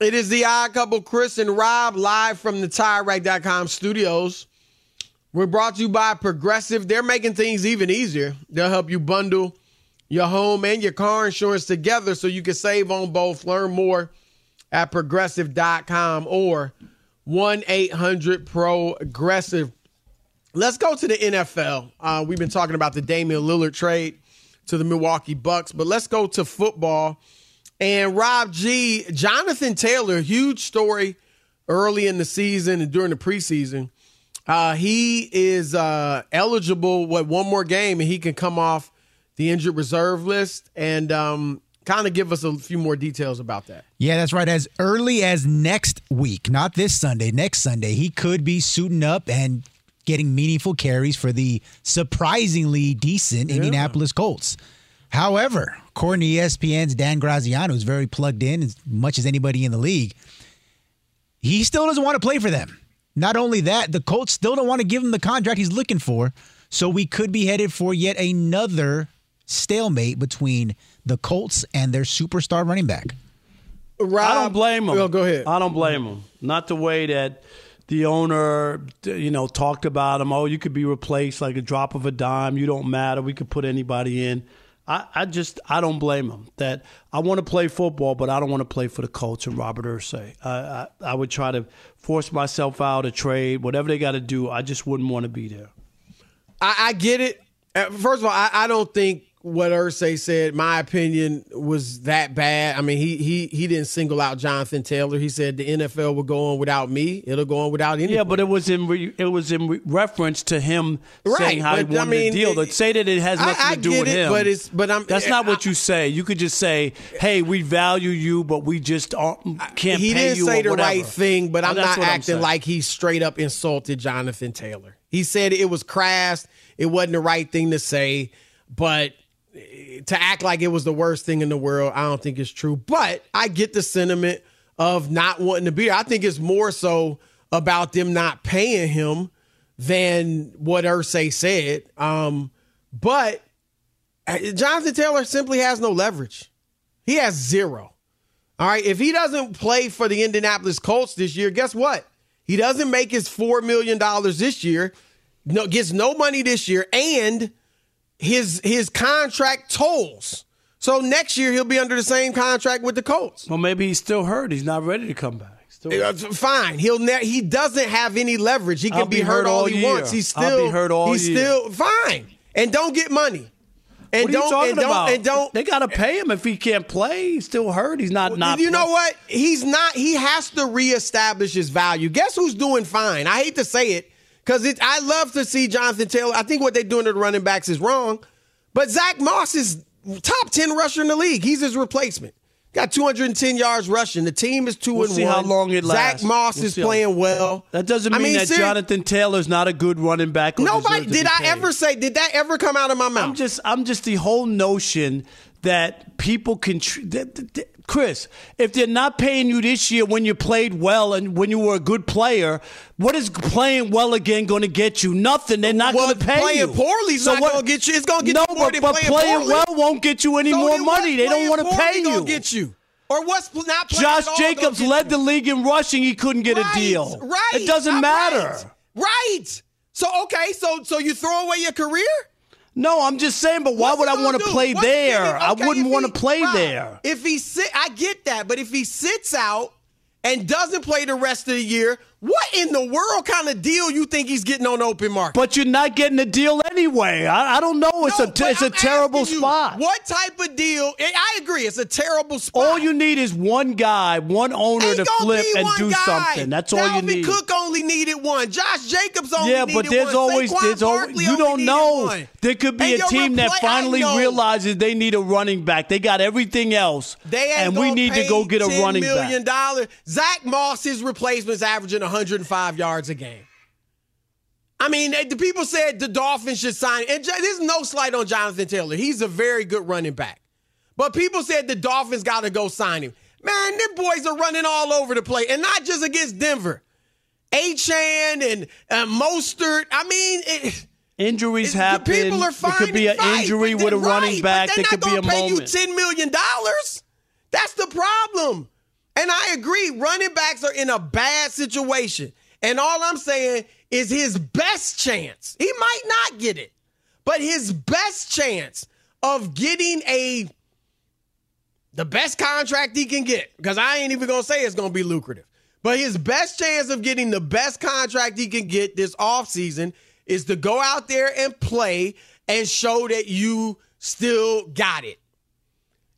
It 0.00 0.14
is 0.14 0.30
the 0.30 0.46
odd 0.46 0.72
couple, 0.72 1.02
Chris 1.02 1.36
and 1.36 1.54
Rob, 1.54 1.94
live 1.94 2.40
from 2.40 2.62
the 2.62 2.68
TireRack.com 2.68 3.68
studios. 3.68 4.46
We're 5.34 5.44
brought 5.44 5.76
to 5.76 5.82
you 5.82 5.90
by 5.90 6.14
Progressive. 6.14 6.88
They're 6.88 7.02
making 7.02 7.34
things 7.34 7.66
even 7.66 7.90
easier. 7.90 8.34
They'll 8.48 8.70
help 8.70 8.88
you 8.88 8.98
bundle 8.98 9.54
your 10.08 10.26
home 10.26 10.64
and 10.64 10.82
your 10.82 10.92
car 10.92 11.26
insurance 11.26 11.66
together 11.66 12.14
so 12.14 12.28
you 12.28 12.40
can 12.40 12.54
save 12.54 12.90
on 12.90 13.12
both. 13.12 13.44
Learn 13.44 13.72
more 13.72 14.10
at 14.72 14.90
progressive.com 14.90 16.26
or 16.26 16.72
1 17.24 17.64
800 17.68 18.46
Progressive. 18.46 19.70
Let's 20.54 20.78
go 20.78 20.96
to 20.96 21.08
the 21.08 21.18
NFL. 21.18 21.92
Uh, 22.00 22.24
we've 22.26 22.38
been 22.38 22.48
talking 22.48 22.74
about 22.74 22.94
the 22.94 23.02
Damian 23.02 23.42
Lillard 23.42 23.74
trade 23.74 24.18
to 24.68 24.78
the 24.78 24.84
Milwaukee 24.84 25.34
Bucks, 25.34 25.72
but 25.72 25.86
let's 25.86 26.06
go 26.06 26.26
to 26.28 26.46
football. 26.46 27.20
And 27.80 28.14
Rob 28.14 28.52
G, 28.52 29.04
Jonathan 29.10 29.74
Taylor, 29.74 30.20
huge 30.20 30.60
story 30.60 31.16
early 31.68 32.06
in 32.06 32.18
the 32.18 32.24
season 32.24 32.80
and 32.80 32.90
during 32.90 33.10
the 33.10 33.16
preseason. 33.16 33.90
Uh, 34.46 34.74
he 34.74 35.30
is 35.32 35.74
uh, 35.74 36.22
eligible, 36.32 37.06
what, 37.06 37.26
one 37.26 37.46
more 37.46 37.64
game, 37.64 38.00
and 38.00 38.08
he 38.08 38.18
can 38.18 38.34
come 38.34 38.58
off 38.58 38.90
the 39.36 39.50
injured 39.50 39.76
reserve 39.76 40.26
list 40.26 40.68
and 40.74 41.10
um, 41.12 41.62
kind 41.84 42.06
of 42.06 42.12
give 42.12 42.32
us 42.32 42.44
a 42.44 42.54
few 42.56 42.76
more 42.76 42.96
details 42.96 43.40
about 43.40 43.66
that. 43.68 43.84
Yeah, 43.98 44.16
that's 44.16 44.32
right. 44.32 44.48
As 44.48 44.68
early 44.78 45.22
as 45.22 45.46
next 45.46 46.02
week, 46.10 46.50
not 46.50 46.74
this 46.74 46.98
Sunday, 46.98 47.30
next 47.30 47.62
Sunday, 47.62 47.94
he 47.94 48.10
could 48.10 48.44
be 48.44 48.60
suiting 48.60 49.04
up 49.04 49.28
and 49.28 49.62
getting 50.04 50.34
meaningful 50.34 50.74
carries 50.74 51.16
for 51.16 51.32
the 51.32 51.62
surprisingly 51.82 52.94
decent 52.94 53.48
yeah. 53.48 53.56
Indianapolis 53.56 54.12
Colts. 54.12 54.56
However, 55.10 55.76
according 55.88 56.20
to 56.20 56.26
ESPN's 56.26 56.94
Dan 56.94 57.18
Graziano, 57.18 57.74
who's 57.74 57.82
very 57.82 58.06
plugged 58.06 58.42
in 58.42 58.62
as 58.62 58.76
much 58.86 59.18
as 59.18 59.26
anybody 59.26 59.64
in 59.64 59.72
the 59.72 59.78
league, 59.78 60.14
he 61.42 61.64
still 61.64 61.86
doesn't 61.86 62.02
want 62.02 62.14
to 62.14 62.26
play 62.26 62.38
for 62.38 62.50
them. 62.50 62.78
Not 63.16 63.36
only 63.36 63.60
that, 63.62 63.92
the 63.92 64.00
Colts 64.00 64.32
still 64.32 64.54
don't 64.54 64.66
want 64.66 64.80
to 64.80 64.86
give 64.86 65.02
him 65.02 65.10
the 65.10 65.18
contract 65.18 65.58
he's 65.58 65.72
looking 65.72 65.98
for. 65.98 66.32
So 66.70 66.88
we 66.88 67.06
could 67.06 67.32
be 67.32 67.46
headed 67.46 67.72
for 67.72 67.92
yet 67.92 68.18
another 68.18 69.08
stalemate 69.46 70.18
between 70.18 70.76
the 71.04 71.18
Colts 71.18 71.64
and 71.74 71.92
their 71.92 72.02
superstar 72.02 72.66
running 72.66 72.86
back. 72.86 73.14
Rob, 73.98 74.30
I 74.30 74.34
don't 74.34 74.52
blame 74.52 74.88
him. 74.88 74.94
Well, 74.94 75.08
go 75.08 75.24
ahead. 75.24 75.46
I 75.46 75.58
don't 75.58 75.72
blame 75.72 76.04
him. 76.04 76.22
Not 76.40 76.68
the 76.68 76.76
way 76.76 77.06
that 77.06 77.42
the 77.88 78.06
owner, 78.06 78.86
you 79.02 79.32
know, 79.32 79.48
talked 79.48 79.84
about 79.84 80.20
him. 80.20 80.32
Oh, 80.32 80.44
you 80.44 80.58
could 80.58 80.72
be 80.72 80.84
replaced 80.84 81.40
like 81.40 81.56
a 81.56 81.62
drop 81.62 81.96
of 81.96 82.06
a 82.06 82.12
dime. 82.12 82.56
You 82.56 82.66
don't 82.66 82.88
matter. 82.88 83.20
We 83.20 83.34
could 83.34 83.50
put 83.50 83.64
anybody 83.64 84.24
in. 84.24 84.44
I, 84.90 85.06
I 85.14 85.24
just 85.24 85.60
I 85.68 85.80
don't 85.80 86.00
blame 86.00 86.28
him. 86.28 86.48
That 86.56 86.84
I 87.12 87.20
want 87.20 87.38
to 87.38 87.44
play 87.44 87.68
football, 87.68 88.16
but 88.16 88.28
I 88.28 88.40
don't 88.40 88.50
want 88.50 88.60
to 88.60 88.64
play 88.64 88.88
for 88.88 89.02
the 89.02 89.08
Colts 89.08 89.46
and 89.46 89.56
Robert 89.56 89.84
Irsay. 89.84 90.34
I, 90.44 90.50
I, 90.50 90.86
I 91.00 91.14
would 91.14 91.30
try 91.30 91.52
to 91.52 91.64
force 91.94 92.32
myself 92.32 92.80
out 92.80 93.06
a 93.06 93.12
trade, 93.12 93.62
whatever 93.62 93.86
they 93.86 93.98
got 93.98 94.12
to 94.12 94.20
do. 94.20 94.50
I 94.50 94.62
just 94.62 94.88
wouldn't 94.88 95.08
want 95.08 95.22
to 95.22 95.28
be 95.28 95.46
there. 95.46 95.68
I, 96.60 96.74
I 96.88 96.92
get 96.94 97.20
it. 97.20 97.40
Uh, 97.72 97.90
first 97.90 98.22
of 98.22 98.24
all, 98.24 98.32
I, 98.32 98.50
I 98.52 98.66
don't 98.66 98.92
think 98.92 99.22
what 99.42 99.72
Irsay 99.72 100.18
said, 100.18 100.54
my 100.54 100.80
opinion, 100.80 101.46
was 101.50 102.02
that 102.02 102.34
bad. 102.34 102.76
I 102.76 102.82
mean, 102.82 102.98
he 102.98 103.16
he 103.16 103.46
he 103.46 103.66
didn't 103.66 103.86
single 103.86 104.20
out 104.20 104.36
Jonathan 104.36 104.82
Taylor. 104.82 105.18
He 105.18 105.30
said 105.30 105.56
the 105.56 105.66
NFL 105.66 106.14
will 106.14 106.24
go 106.24 106.52
on 106.52 106.58
without 106.58 106.90
me. 106.90 107.24
It'll 107.26 107.46
go 107.46 107.60
on 107.60 107.70
without 107.72 108.00
any. 108.00 108.12
Yeah, 108.12 108.24
but 108.24 108.38
it 108.38 108.48
was 108.48 108.68
in 108.68 108.86
re, 108.86 109.14
it 109.16 109.24
was 109.24 109.50
in 109.50 109.66
re- 109.66 109.80
reference 109.86 110.42
to 110.44 110.60
him 110.60 110.98
right, 111.24 111.38
saying 111.38 111.60
how 111.60 111.76
he 111.76 111.84
wanted 111.84 111.98
I 111.98 112.04
mean, 112.04 112.32
the 112.32 112.38
deal. 112.38 112.54
But 112.54 112.70
say 112.72 112.92
that 112.92 113.08
it 113.08 113.22
has 113.22 113.38
nothing 113.38 113.64
I, 113.64 113.70
I 113.70 113.74
to 113.76 113.80
do 113.80 113.90
with 113.90 114.08
it, 114.08 114.24
him. 114.26 114.30
But 114.30 114.46
it's 114.46 114.68
but 114.68 114.90
I'm 114.90 115.04
that's 115.04 115.26
eh, 115.26 115.30
not 115.30 115.46
what 115.46 115.64
you 115.64 115.72
say. 115.72 116.08
You 116.08 116.22
could 116.22 116.38
just 116.38 116.58
say, 116.58 116.92
"Hey, 117.18 117.40
we 117.40 117.62
value 117.62 118.10
you, 118.10 118.44
but 118.44 118.64
we 118.64 118.78
just 118.78 119.12
can't." 119.12 120.00
He 120.00 120.12
didn't 120.12 120.36
you 120.36 120.44
say 120.44 120.60
the 120.60 120.70
whatever. 120.70 120.86
right 120.88 121.06
thing, 121.06 121.48
but 121.50 121.64
Oh, 121.64 121.68
I'm 121.68 121.76
not 121.76 121.98
acting 121.98 122.22
saying. 122.22 122.42
like 122.42 122.62
he 122.64 122.82
straight 122.82 123.22
up 123.22 123.38
insulted 123.38 123.98
Jonathan 123.98 124.52
Taylor. 124.52 124.96
He 125.08 125.24
said 125.24 125.54
it 125.54 125.70
was 125.70 125.82
crass. 125.82 126.46
It 126.76 126.86
wasn't 126.86 127.12
the 127.12 127.20
right 127.20 127.50
thing 127.50 127.70
to 127.70 127.78
say, 127.78 128.32
but 128.68 129.12
to 129.52 130.20
act 130.20 130.42
like 130.42 130.62
it 130.62 130.68
was 130.68 130.84
the 130.84 130.92
worst 130.92 131.26
thing 131.26 131.42
in 131.42 131.48
the 131.48 131.56
world, 131.56 131.92
I 131.94 132.02
don't 132.02 132.22
think 132.22 132.38
it's 132.38 132.50
true. 132.50 132.76
But 132.76 133.24
I 133.34 133.48
get 133.48 133.72
the 133.72 133.82
sentiment 133.82 134.42
of 134.78 135.10
not 135.10 135.40
wanting 135.40 135.66
to 135.66 135.72
be 135.72 135.84
here. 135.84 135.92
I 135.92 136.02
think 136.02 136.24
it's 136.24 136.38
more 136.38 136.70
so 136.70 137.18
about 137.52 137.92
them 137.92 138.12
not 138.12 138.42
paying 138.42 138.88
him 138.88 139.30
than 139.78 140.52
what 140.58 140.84
Irsay 140.84 141.32
said. 141.32 141.84
Um, 141.96 142.50
but 142.92 143.42
uh, 144.26 144.38
Jonathan 144.38 144.94
Taylor 144.94 145.24
simply 145.24 145.58
has 145.58 145.80
no 145.80 145.90
leverage. 145.90 146.50
He 147.06 147.16
has 147.16 147.34
zero. 147.34 147.94
All 148.58 148.68
right. 148.68 148.84
If 148.84 148.98
he 148.98 149.10
doesn't 149.10 149.58
play 149.58 149.88
for 149.88 150.06
the 150.06 150.22
Indianapolis 150.22 150.78
Colts 150.78 151.14
this 151.14 151.34
year, 151.34 151.50
guess 151.50 151.74
what? 151.74 152.06
He 152.44 152.56
doesn't 152.56 152.90
make 152.90 153.10
his 153.10 153.28
$4 153.28 153.62
million 153.62 153.98
this 154.36 154.64
year, 154.64 154.92
no, 155.44 155.66
gets 155.66 155.92
no 155.92 156.14
money 156.14 156.42
this 156.42 156.68
year, 156.68 156.86
and 156.92 157.52
his 158.20 158.60
his 158.62 158.88
contract 158.90 159.70
tolls. 159.72 160.44
So 160.78 161.00
next 161.00 161.36
year 161.36 161.52
he'll 161.52 161.64
be 161.64 161.78
under 161.78 161.94
the 161.96 162.02
same 162.02 162.32
contract 162.32 162.82
with 162.82 162.94
the 162.94 163.02
Colts. 163.02 163.46
Well, 163.48 163.58
maybe 163.58 163.86
he's 163.88 163.98
still 163.98 164.24
hurt. 164.24 164.50
He's 164.50 164.64
not 164.64 164.82
ready 164.82 165.06
to 165.08 165.14
come 165.14 165.36
back. 165.38 165.66
Still 165.68 166.02
Uh, 166.04 166.12
Fine, 166.12 166.78
he'll 166.78 166.98
ne- 166.98 167.24
he 167.24 167.40
doesn't 167.40 167.88
have 167.88 168.16
any 168.16 168.36
leverage. 168.36 168.82
He 168.82 168.90
can 168.90 169.08
be, 169.08 169.16
be 169.16 169.22
hurt, 169.22 169.44
hurt 169.44 169.46
all 169.46 169.60
all 169.60 169.64
he 169.66 169.82
wants. 169.82 170.10
He's 170.10 170.34
I'll 170.36 170.44
still 170.44 170.66
be 170.66 170.70
hurt 170.70 170.90
all 170.90 171.12
He's 171.12 171.28
year. 171.28 171.38
still 171.38 171.70
fine, 171.70 172.26
and 172.54 172.70
don't 172.72 172.94
get 172.94 173.10
money. 173.10 173.50
And 174.12 174.24
what 174.24 174.30
are 174.30 174.32
don't 174.32 174.44
you 174.44 174.50
talking 174.50 174.70
and 174.70 174.78
don't 174.80 174.90
about? 174.90 175.10
and 175.10 175.24
don't. 175.24 175.54
They 175.54 175.62
got 175.62 175.78
to 175.80 175.88
pay 175.88 176.18
him 176.18 176.30
if 176.30 176.42
he 176.44 176.56
can't 176.56 176.86
play. 176.88 177.32
He's 177.32 177.46
still 177.46 177.70
hurt. 177.72 178.00
He's 178.00 178.10
not 178.10 178.36
not. 178.36 178.58
you 178.58 178.70
know 178.70 178.86
what? 178.86 179.14
He's 179.28 179.64
not. 179.64 179.94
He 179.94 180.16
has 180.16 180.50
to 180.50 180.66
reestablish 180.66 181.54
his 181.54 181.70
value. 181.70 182.08
Guess 182.08 182.36
who's 182.36 182.54
doing 182.54 182.84
fine? 182.84 183.26
I 183.26 183.42
hate 183.44 183.54
to 183.56 183.64
say 183.64 183.92
it 183.92 184.10
because. 184.58 184.78
I 184.80 185.00
love 185.00 185.32
to 185.32 185.44
see 185.44 185.68
Jonathan 185.68 186.08
Taylor. 186.08 186.32
I 186.34 186.42
think 186.42 186.62
what 186.62 186.74
they're 186.74 186.82
doing 186.82 187.04
to 187.04 187.12
the 187.12 187.18
running 187.18 187.42
backs 187.42 187.68
is 187.68 187.78
wrong, 187.80 188.22
but 188.74 188.90
Zach 188.90 189.20
Moss 189.20 189.54
is 189.54 189.84
top 190.22 190.50
ten 190.50 190.76
rusher 190.76 191.02
in 191.02 191.08
the 191.08 191.16
league. 191.16 191.42
He's 191.44 191.60
his 191.60 191.76
replacement. 191.76 192.34
Got 192.72 192.92
210 192.92 193.56
yards 193.56 193.88
rushing. 193.88 194.24
The 194.24 194.30
team 194.30 194.68
is 194.68 194.76
2 194.76 194.94
We'll 194.94 195.06
and 195.06 195.12
see 195.12 195.24
1. 195.24 195.32
how 195.34 195.42
long 195.42 195.70
it 195.72 195.82
lasts. 195.82 196.22
Zach 196.22 196.28
Moss 196.28 196.54
We'll 196.56 196.66
is 196.66 196.74
playing 196.76 197.16
well. 197.16 197.66
That 197.72 197.84
doesn't 197.86 198.14
I 198.14 198.18
mean, 198.18 198.28
mean, 198.28 198.36
that 198.38 198.46
seri- 198.46 198.60
Jonathan 198.60 199.02
Taylor's 199.02 199.48
not 199.48 199.66
a 199.66 199.72
good 199.72 199.98
running 199.98 200.30
back. 200.30 200.56
Nobody 200.60 201.04
did 201.04 201.26
I 201.26 201.38
paid. 201.38 201.46
ever 201.48 201.72
say 201.72 201.96
did 201.96 202.14
that 202.14 202.30
ever 202.32 202.58
come 202.58 202.76
out 202.76 202.92
of 202.92 202.96
my 202.96 203.08
mouth? 203.08 203.24
I'm 203.24 203.34
just 203.34 203.58
I'm 203.64 203.84
just 203.84 204.04
the 204.04 204.14
whole 204.14 204.46
notion 204.46 205.26
that 205.62 206.16
people 206.16 206.56
can 206.56 206.78
tr- 206.78 207.00
that- 207.06 207.34
that- 207.34 207.54
that- 207.54 207.69
Chris, 207.90 208.28
if 208.56 208.72
they're 208.72 208.86
not 208.86 209.18
paying 209.18 209.48
you 209.48 209.60
this 209.60 209.90
year 209.90 210.04
when 210.04 210.24
you 210.24 210.32
played 210.32 210.74
well 210.74 211.12
and 211.12 211.36
when 211.36 211.50
you 211.50 211.58
were 211.58 211.74
a 211.74 211.80
good 211.80 212.06
player, 212.06 212.60
what 212.98 213.16
is 213.16 213.28
playing 213.28 213.90
well 213.90 214.14
again 214.14 214.46
going 214.46 214.62
to 214.62 214.68
get 214.68 215.02
you? 215.02 215.12
Nothing. 215.12 215.60
They're 215.60 215.72
not 215.72 215.92
Well, 215.96 216.06
going 216.06 216.18
to 216.20 216.24
pay 216.24 216.38
playing 216.40 216.58
you. 216.60 216.66
Playing 216.68 216.88
poorly 216.88 217.14
is 217.14 217.26
not 217.26 217.40
gonna 217.40 217.62
get 217.64 217.88
you- 217.88 217.94
it's 217.96 218.06
gonna 218.06 218.22
get 218.24 218.36
no, 218.36 218.46
you 218.48 218.54
more 218.54 218.66
but, 218.68 218.72
than 218.74 218.82
but 218.82 218.94
playing 218.94 219.12
playing 219.12 219.36
poorly. 219.38 219.48
well 219.54 219.64
won't 219.70 220.02
get 220.02 220.22
you 220.22 220.36
any 220.38 220.52
So 220.52 220.58
more 220.58 220.78
money. 220.78 221.16
They 221.16 221.26
don't 221.26 221.48
want 221.48 221.68
to 221.68 221.76
pay 221.76 221.98
you. 221.98 222.24
get 222.24 222.52
you. 222.52 222.76
Or 223.08 223.24
what's 223.24 223.52
not 223.52 223.88
playing 223.90 224.02
Josh 224.02 224.26
all 224.28 224.36
Jacobs 224.36 224.80
led 224.80 225.06
you? 225.06 225.10
the 225.10 225.18
league 225.18 225.48
in 225.48 225.64
rushing. 225.64 226.04
He 226.04 226.14
couldn't 226.14 226.42
get 226.42 226.58
a 226.58 226.66
deal. 226.74 227.18
Right. 227.20 227.50
It 227.54 227.66
doesn't 227.66 228.00
matter. 228.00 228.68
Right. 228.94 229.04
right. 229.34 229.62
So 229.94 230.06
okay, 230.24 230.52
so 230.56 230.84
so 230.84 230.98
you 230.98 231.12
throw 231.14 231.46
away 231.46 231.56
your 231.58 231.72
career? 231.72 232.06
No, 232.74 233.02
I'm 233.02 233.18
just 233.18 233.38
saying. 233.38 233.64
But 233.64 233.76
why 233.76 233.90
What's 233.90 234.00
would 234.00 234.08
I 234.08 234.22
want 234.22 234.38
to 234.40 234.46
play 234.46 234.74
What's 234.74 234.86
there? 234.86 235.18
gonna- 235.18 235.38
I 235.38 235.52
wouldn't 235.66 235.88
want 235.88 236.06
to 236.06 236.12
play 236.12 236.40
there. 236.52 237.00
If 237.04 237.24
he 237.24 237.38
sit, 237.38 237.68
I 237.74 237.88
get 237.90 238.24
that, 238.26 238.46
but 238.48 238.58
if 238.58 238.70
he 238.70 238.84
sits 238.84 239.34
out 239.34 239.72
and 240.22 240.46
doesn't 240.46 240.82
play 240.82 241.04
the 241.04 241.14
rest 241.14 241.48
of 241.48 241.54
the 241.54 241.62
year, 241.64 241.98
what 242.20 242.46
in 242.54 242.72
the 242.72 242.84
world 242.86 243.24
kind 243.24 243.48
of 243.48 243.62
deal 243.62 243.90
you 243.90 244.04
think 244.04 244.28
he's 244.28 244.44
getting 244.44 244.66
on 244.66 244.82
open 244.82 245.10
market? 245.12 245.34
But 245.38 245.56
you're 245.56 245.64
not 245.66 245.96
getting 245.96 246.18
a 246.18 246.26
deal 246.26 246.60
anyway. 246.70 247.26
I, 247.26 247.56
I 247.56 247.60
don't 247.60 247.80
know. 247.80 247.90
It's 248.06 248.18
No, 248.18 248.26
a 248.26 248.50
it's 248.50 248.62
a 248.62 248.66
I'm 248.66 248.72
terrible 248.72 249.20
you, 249.20 249.38
spot. 249.38 249.78
What 249.78 250.04
type 250.04 250.38
of 250.38 250.54
deal? 250.56 250.92
I- 251.00 251.38
agree, 251.40 251.62
it's 251.62 251.78
a 251.78 251.84
terrible 251.86 252.38
spot. 252.38 252.62
All 252.62 252.78
you 252.78 252.92
need 252.92 253.16
is 253.16 253.32
one 253.32 253.72
guy, 253.72 254.18
one 254.18 254.52
owner 254.52 254.84
Ain't 254.84 254.96
to 254.96 255.04
flip 255.20 255.46
and 255.56 255.66
do 255.78 255.90
guy. 255.90 255.96
something. 256.04 256.50
That's 256.50 256.72
all 256.74 256.96
you 256.96 257.02
need. 257.02 257.24
Cook 257.24 257.50
only 257.54 257.82
needed 257.82 258.16
one. 258.16 258.50
Josh 258.50 258.86
Jacobs 258.88 259.32
only 259.32 259.52
yeah, 259.52 259.64
needed 259.64 259.74
but 259.82 259.90
there's 259.90 260.06
one. 260.08 260.16
always 260.16 260.52
Saquon 260.52 260.60
there's 260.62 260.82
always 260.82 261.16
you 261.22 261.36
don't 261.38 261.64
know. 261.64 262.04
one. 262.06 262.28
There 262.42 262.54
could 262.56 262.76
be 262.76 262.94
And 262.94 263.02
a 263.02 263.06
team 263.06 263.36
that 263.36 263.50
finally 263.60 264.02
realizes 264.02 264.76
they 264.76 264.92
need 264.94 265.14
a 265.14 265.20
running 265.20 265.64
back. 265.64 265.88
They 265.88 265.98
got 265.98 266.20
everything 266.20 266.74
else, 266.74 267.16
They 267.24 267.52
and 267.56 267.74
we 267.76 267.92
need 267.92 268.12
to 268.14 268.26
go 268.28 268.44
get 268.44 268.60
a 268.60 268.66
10 268.66 268.82
running 268.82 269.00
million 269.02 269.44
back. 269.44 269.54
dollars. 269.70 269.86
Zach 270.06 270.44
Moss, 270.44 270.82
his 270.82 271.02
replacement's 271.02 271.62
averaging 271.62 272.02
105 272.10 272.78
yards 272.78 273.08
a 273.08 273.14
game. 273.14 273.46
I 274.78 274.88
mean, 274.88 275.12
the 275.28 275.36
people 275.36 275.64
said 275.64 276.00
the 276.00 276.08
Dolphins 276.08 276.60
should 276.60 276.74
sign. 276.74 277.04
And 277.08 277.24
there's 277.24 277.60
no 277.60 277.82
slight 277.82 278.14
on 278.14 278.26
Jonathan 278.26 278.66
Taylor. 278.66 278.96
He's 278.96 279.20
a 279.20 279.28
very 279.28 279.64
good 279.64 279.86
running 279.86 280.14
back. 280.14 280.40
But 280.96 281.14
people 281.14 281.42
said 281.42 281.68
the 281.68 281.74
Dolphins 281.74 282.22
got 282.22 282.42
to 282.44 282.50
go 282.50 282.68
sign 282.68 283.02
him. 283.02 283.12
Man, 283.42 283.78
them 283.78 283.94
boys 283.94 284.26
are 284.26 284.36
running 284.36 284.64
all 284.66 284.92
over 284.92 285.14
the 285.14 285.22
place, 285.22 285.46
and 285.48 285.62
not 285.62 285.84
just 285.84 286.04
against 286.04 286.38
Denver. 286.38 286.82
Achane 287.52 288.42
and 288.42 288.66
uh, 288.90 289.06
Mostert. 289.06 289.84
I 289.90 290.04
mean, 290.04 290.40
it, 290.44 290.86
Injuries 291.20 291.74
happen. 291.74 292.14
people 292.14 292.42
are 292.42 292.50
There 292.50 292.72
could 292.72 292.94
be 292.94 293.06
an 293.06 293.18
fight, 293.18 293.42
injury 293.42 293.74
with 293.74 293.88
a 293.88 293.90
they're 293.90 293.98
running 293.98 294.40
back. 294.40 294.70
They're 294.74 294.84
could 294.84 295.02
not 295.02 295.10
be 295.10 295.16
a 295.18 295.22
pay 295.22 295.40
moment. 295.50 295.60
you 295.60 295.66
ten 295.66 295.94
million 295.94 296.30
dollars. 296.30 297.02
That's 297.50 297.74
the 297.74 297.88
problem. 297.88 298.69
And 299.16 299.30
I 299.30 299.54
agree, 299.54 299.90
running 299.96 300.34
backs 300.34 300.64
are 300.64 300.72
in 300.72 300.90
a 300.90 300.98
bad 300.98 301.50
situation. 301.50 302.32
And 302.62 302.78
all 302.78 303.02
I'm 303.02 303.16
saying 303.16 303.64
is 303.90 304.10
his 304.10 304.38
best 304.38 304.98
chance. 304.98 305.56
He 305.58 305.70
might 305.78 306.02
not 306.06 306.38
get 306.38 306.58
it, 306.58 306.72
but 307.24 307.40
his 307.40 307.72
best 307.72 308.32
chance 308.32 308.86
of 309.22 309.54
getting 309.54 310.02
a 310.06 310.48
the 311.92 312.04
best 312.04 312.38
contract 312.38 312.96
he 312.96 313.04
can 313.04 313.24
get, 313.24 313.54
because 313.56 313.76
I 313.76 313.96
ain't 313.96 314.12
even 314.12 314.28
gonna 314.28 314.42
say 314.42 314.62
it's 314.62 314.74
gonna 314.74 314.90
be 314.90 315.02
lucrative. 315.02 315.44
But 315.82 315.98
his 315.98 316.16
best 316.16 316.58
chance 316.58 316.90
of 316.90 317.02
getting 317.02 317.30
the 317.30 317.40
best 317.40 317.80
contract 317.80 318.38
he 318.38 318.48
can 318.48 318.66
get 318.68 318.96
this 318.96 319.14
offseason 319.16 319.92
is 320.26 320.44
to 320.46 320.56
go 320.56 320.80
out 320.80 321.08
there 321.08 321.30
and 321.36 321.58
play 321.58 322.14
and 322.48 322.68
show 322.68 323.08
that 323.08 323.26
you 323.26 323.78
still 323.98 324.66
got 324.68 325.04
it. 325.04 325.19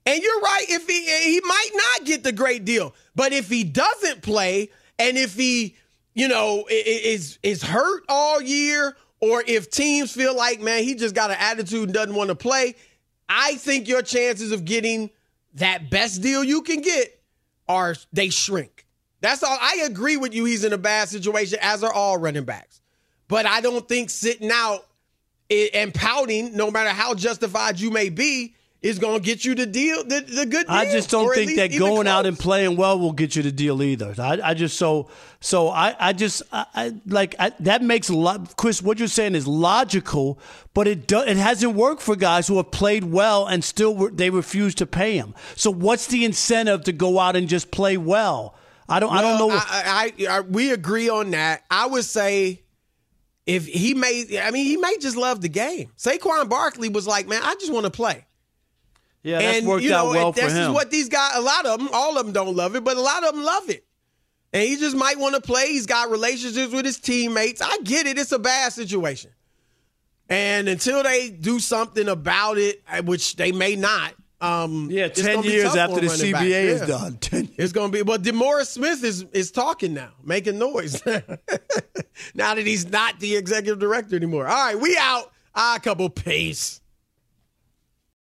And 0.04 0.22
you're 0.22 0.40
right, 0.40 0.64
if 0.68 0.86
he 0.86 1.08
eh, 1.08 1.30
he 1.30 1.40
might 1.44 1.70
not 1.74 2.06
get 2.06 2.24
the 2.24 2.32
great 2.32 2.64
deal, 2.64 2.94
but 3.14 3.32
if 3.32 3.48
he 3.48 3.64
doesn't 3.64 4.22
play 4.22 4.70
and 4.98 5.16
if 5.16 5.34
he, 5.34 5.76
you 6.14 6.28
know, 6.28 6.64
is 6.68 7.38
is 7.42 7.62
hurt 7.62 8.04
all 8.08 8.40
year 8.40 8.96
or 9.20 9.44
if 9.46 9.70
teams 9.70 10.12
feel 10.12 10.36
like, 10.36 10.60
man, 10.60 10.82
he 10.82 10.96
just 10.96 11.14
got 11.14 11.30
an 11.30 11.36
attitude 11.38 11.84
and 11.84 11.94
doesn't 11.94 12.14
want 12.14 12.28
to 12.30 12.34
play, 12.34 12.74
I 13.28 13.54
think 13.54 13.86
your 13.86 14.02
chances 14.02 14.50
of 14.50 14.64
getting 14.64 15.10
that 15.54 15.90
best 15.90 16.22
deal 16.22 16.42
you 16.42 16.62
can 16.62 16.80
get 16.80 17.22
are 17.68 17.94
they 18.12 18.30
shrink. 18.30 18.86
That's 19.20 19.44
all. 19.44 19.56
I 19.60 19.84
agree 19.86 20.16
with 20.16 20.34
you. 20.34 20.44
He's 20.44 20.64
in 20.64 20.72
a 20.72 20.78
bad 20.78 21.08
situation, 21.08 21.58
as 21.62 21.84
are 21.84 21.92
all 21.92 22.18
running 22.18 22.44
backs. 22.44 22.80
But 23.28 23.46
I 23.46 23.60
don't 23.60 23.88
think 23.88 24.10
sitting 24.10 24.50
out 24.52 24.84
eh, 25.48 25.68
and 25.72 25.94
pouting, 25.94 26.56
no 26.56 26.72
matter 26.72 26.90
how 26.90 27.14
justified 27.14 27.78
you 27.78 27.90
may 27.90 28.08
be, 28.08 28.56
is 28.82 28.98
going 28.98 29.20
to 29.20 29.24
get 29.24 29.44
you 29.44 29.54
the 29.54 29.64
deal, 29.64 30.02
the, 30.02 30.20
the 30.20 30.44
good 30.44 30.66
deal. 30.66 30.76
I 30.76 30.90
just 30.90 31.08
don't 31.08 31.32
think 31.32 31.56
that 31.56 31.76
going 31.78 32.08
out 32.08 32.26
and 32.26 32.36
playing 32.36 32.76
well 32.76 32.98
will 32.98 33.12
get 33.12 33.36
you 33.36 33.42
the 33.42 33.52
deal 33.52 33.82
either. 33.82 34.14
I, 34.18 34.40
I 34.42 34.54
just 34.54 34.76
so 34.76 35.08
so 35.40 35.68
I, 35.68 35.94
I 35.98 36.12
just 36.12 36.42
I, 36.52 36.66
I 36.74 36.94
like 37.06 37.36
I, 37.38 37.52
that 37.60 37.82
makes 37.82 38.08
a 38.08 38.16
lot. 38.16 38.56
Chris, 38.56 38.82
what 38.82 38.98
you're 38.98 39.08
saying 39.08 39.36
is 39.36 39.46
logical, 39.46 40.38
but 40.74 40.88
it 40.88 41.06
do, 41.06 41.20
it 41.20 41.36
hasn't 41.36 41.74
worked 41.74 42.02
for 42.02 42.16
guys 42.16 42.48
who 42.48 42.56
have 42.56 42.72
played 42.72 43.04
well 43.04 43.46
and 43.46 43.62
still 43.62 43.94
re- 43.94 44.10
they 44.12 44.30
refuse 44.30 44.74
to 44.76 44.86
pay 44.86 45.16
him. 45.16 45.34
So 45.54 45.70
what's 45.70 46.08
the 46.08 46.24
incentive 46.24 46.84
to 46.84 46.92
go 46.92 47.20
out 47.20 47.36
and 47.36 47.48
just 47.48 47.70
play 47.70 47.96
well? 47.96 48.56
I 48.88 48.98
don't 48.98 49.12
I 49.12 49.22
don't 49.22 49.38
know. 49.38 49.46
Well, 49.46 49.64
I, 49.64 50.12
I, 50.18 50.26
I, 50.26 50.40
we 50.40 50.72
agree 50.72 51.08
on 51.08 51.30
that. 51.30 51.62
I 51.70 51.86
would 51.86 52.04
say 52.04 52.62
if 53.46 53.66
he 53.66 53.94
may, 53.94 54.40
I 54.40 54.50
mean, 54.50 54.66
he 54.66 54.76
may 54.76 54.96
just 54.98 55.16
love 55.16 55.40
the 55.40 55.48
game. 55.48 55.90
Saquon 55.96 56.48
Barkley 56.48 56.88
was 56.88 57.06
like, 57.06 57.28
man, 57.28 57.42
I 57.42 57.54
just 57.54 57.72
want 57.72 57.84
to 57.86 57.90
play. 57.90 58.26
Yeah, 59.22 59.38
that's 59.38 59.58
and 59.58 59.66
worked 59.68 59.84
you 59.84 59.90
know, 59.90 60.08
out 60.08 60.10
well 60.10 60.32
for 60.32 60.40
this 60.40 60.52
him. 60.52 60.62
is 60.62 60.68
what 60.70 60.90
these 60.90 61.08
guys. 61.08 61.32
A 61.36 61.40
lot 61.40 61.64
of 61.66 61.78
them, 61.78 61.88
all 61.92 62.18
of 62.18 62.24
them 62.26 62.32
don't 62.32 62.56
love 62.56 62.74
it, 62.76 62.82
but 62.84 62.96
a 62.96 63.00
lot 63.00 63.24
of 63.24 63.34
them 63.34 63.44
love 63.44 63.70
it. 63.70 63.84
And 64.52 64.62
he 64.68 64.76
just 64.76 64.96
might 64.96 65.18
want 65.18 65.34
to 65.34 65.40
play. 65.40 65.68
He's 65.68 65.86
got 65.86 66.10
relationships 66.10 66.72
with 66.72 66.84
his 66.84 66.98
teammates. 66.98 67.62
I 67.62 67.78
get 67.84 68.06
it. 68.06 68.18
It's 68.18 68.32
a 68.32 68.38
bad 68.38 68.72
situation. 68.72 69.30
And 70.28 70.68
until 70.68 71.02
they 71.02 71.30
do 71.30 71.58
something 71.58 72.08
about 72.08 72.58
it, 72.58 72.82
uh, 72.90 73.02
which 73.02 73.36
they 73.36 73.52
may 73.52 73.76
not. 73.76 74.14
Um, 74.40 74.88
Yeah, 74.90 75.08
10 75.08 75.44
years 75.44 75.76
after 75.76 76.00
the. 76.00 76.08
CBA 76.08 76.64
is 76.64 76.80
Yeah. 76.80 76.86
done. 76.86 77.16
10 77.18 77.44
years. 77.44 77.54
It's 77.58 77.72
gonna 77.72 77.92
be. 77.92 78.02
But 78.02 78.22
DeMaurice 78.22 78.66
Smith 78.66 79.04
is 79.04 79.24
is 79.32 79.50
talking 79.52 79.94
now, 79.94 80.10
making 80.24 80.58
noise. 80.58 81.00
now 82.34 82.54
that 82.54 82.66
he's 82.66 82.90
not 82.90 83.20
the 83.20 83.36
executive 83.36 83.78
director 83.78 84.16
anymore. 84.16 84.46
All 84.48 84.54
right, 84.66 84.78
we 84.78 84.96
out. 84.98 85.30
Ah, 85.54 85.78
couple 85.82 86.10
pace. 86.10 86.80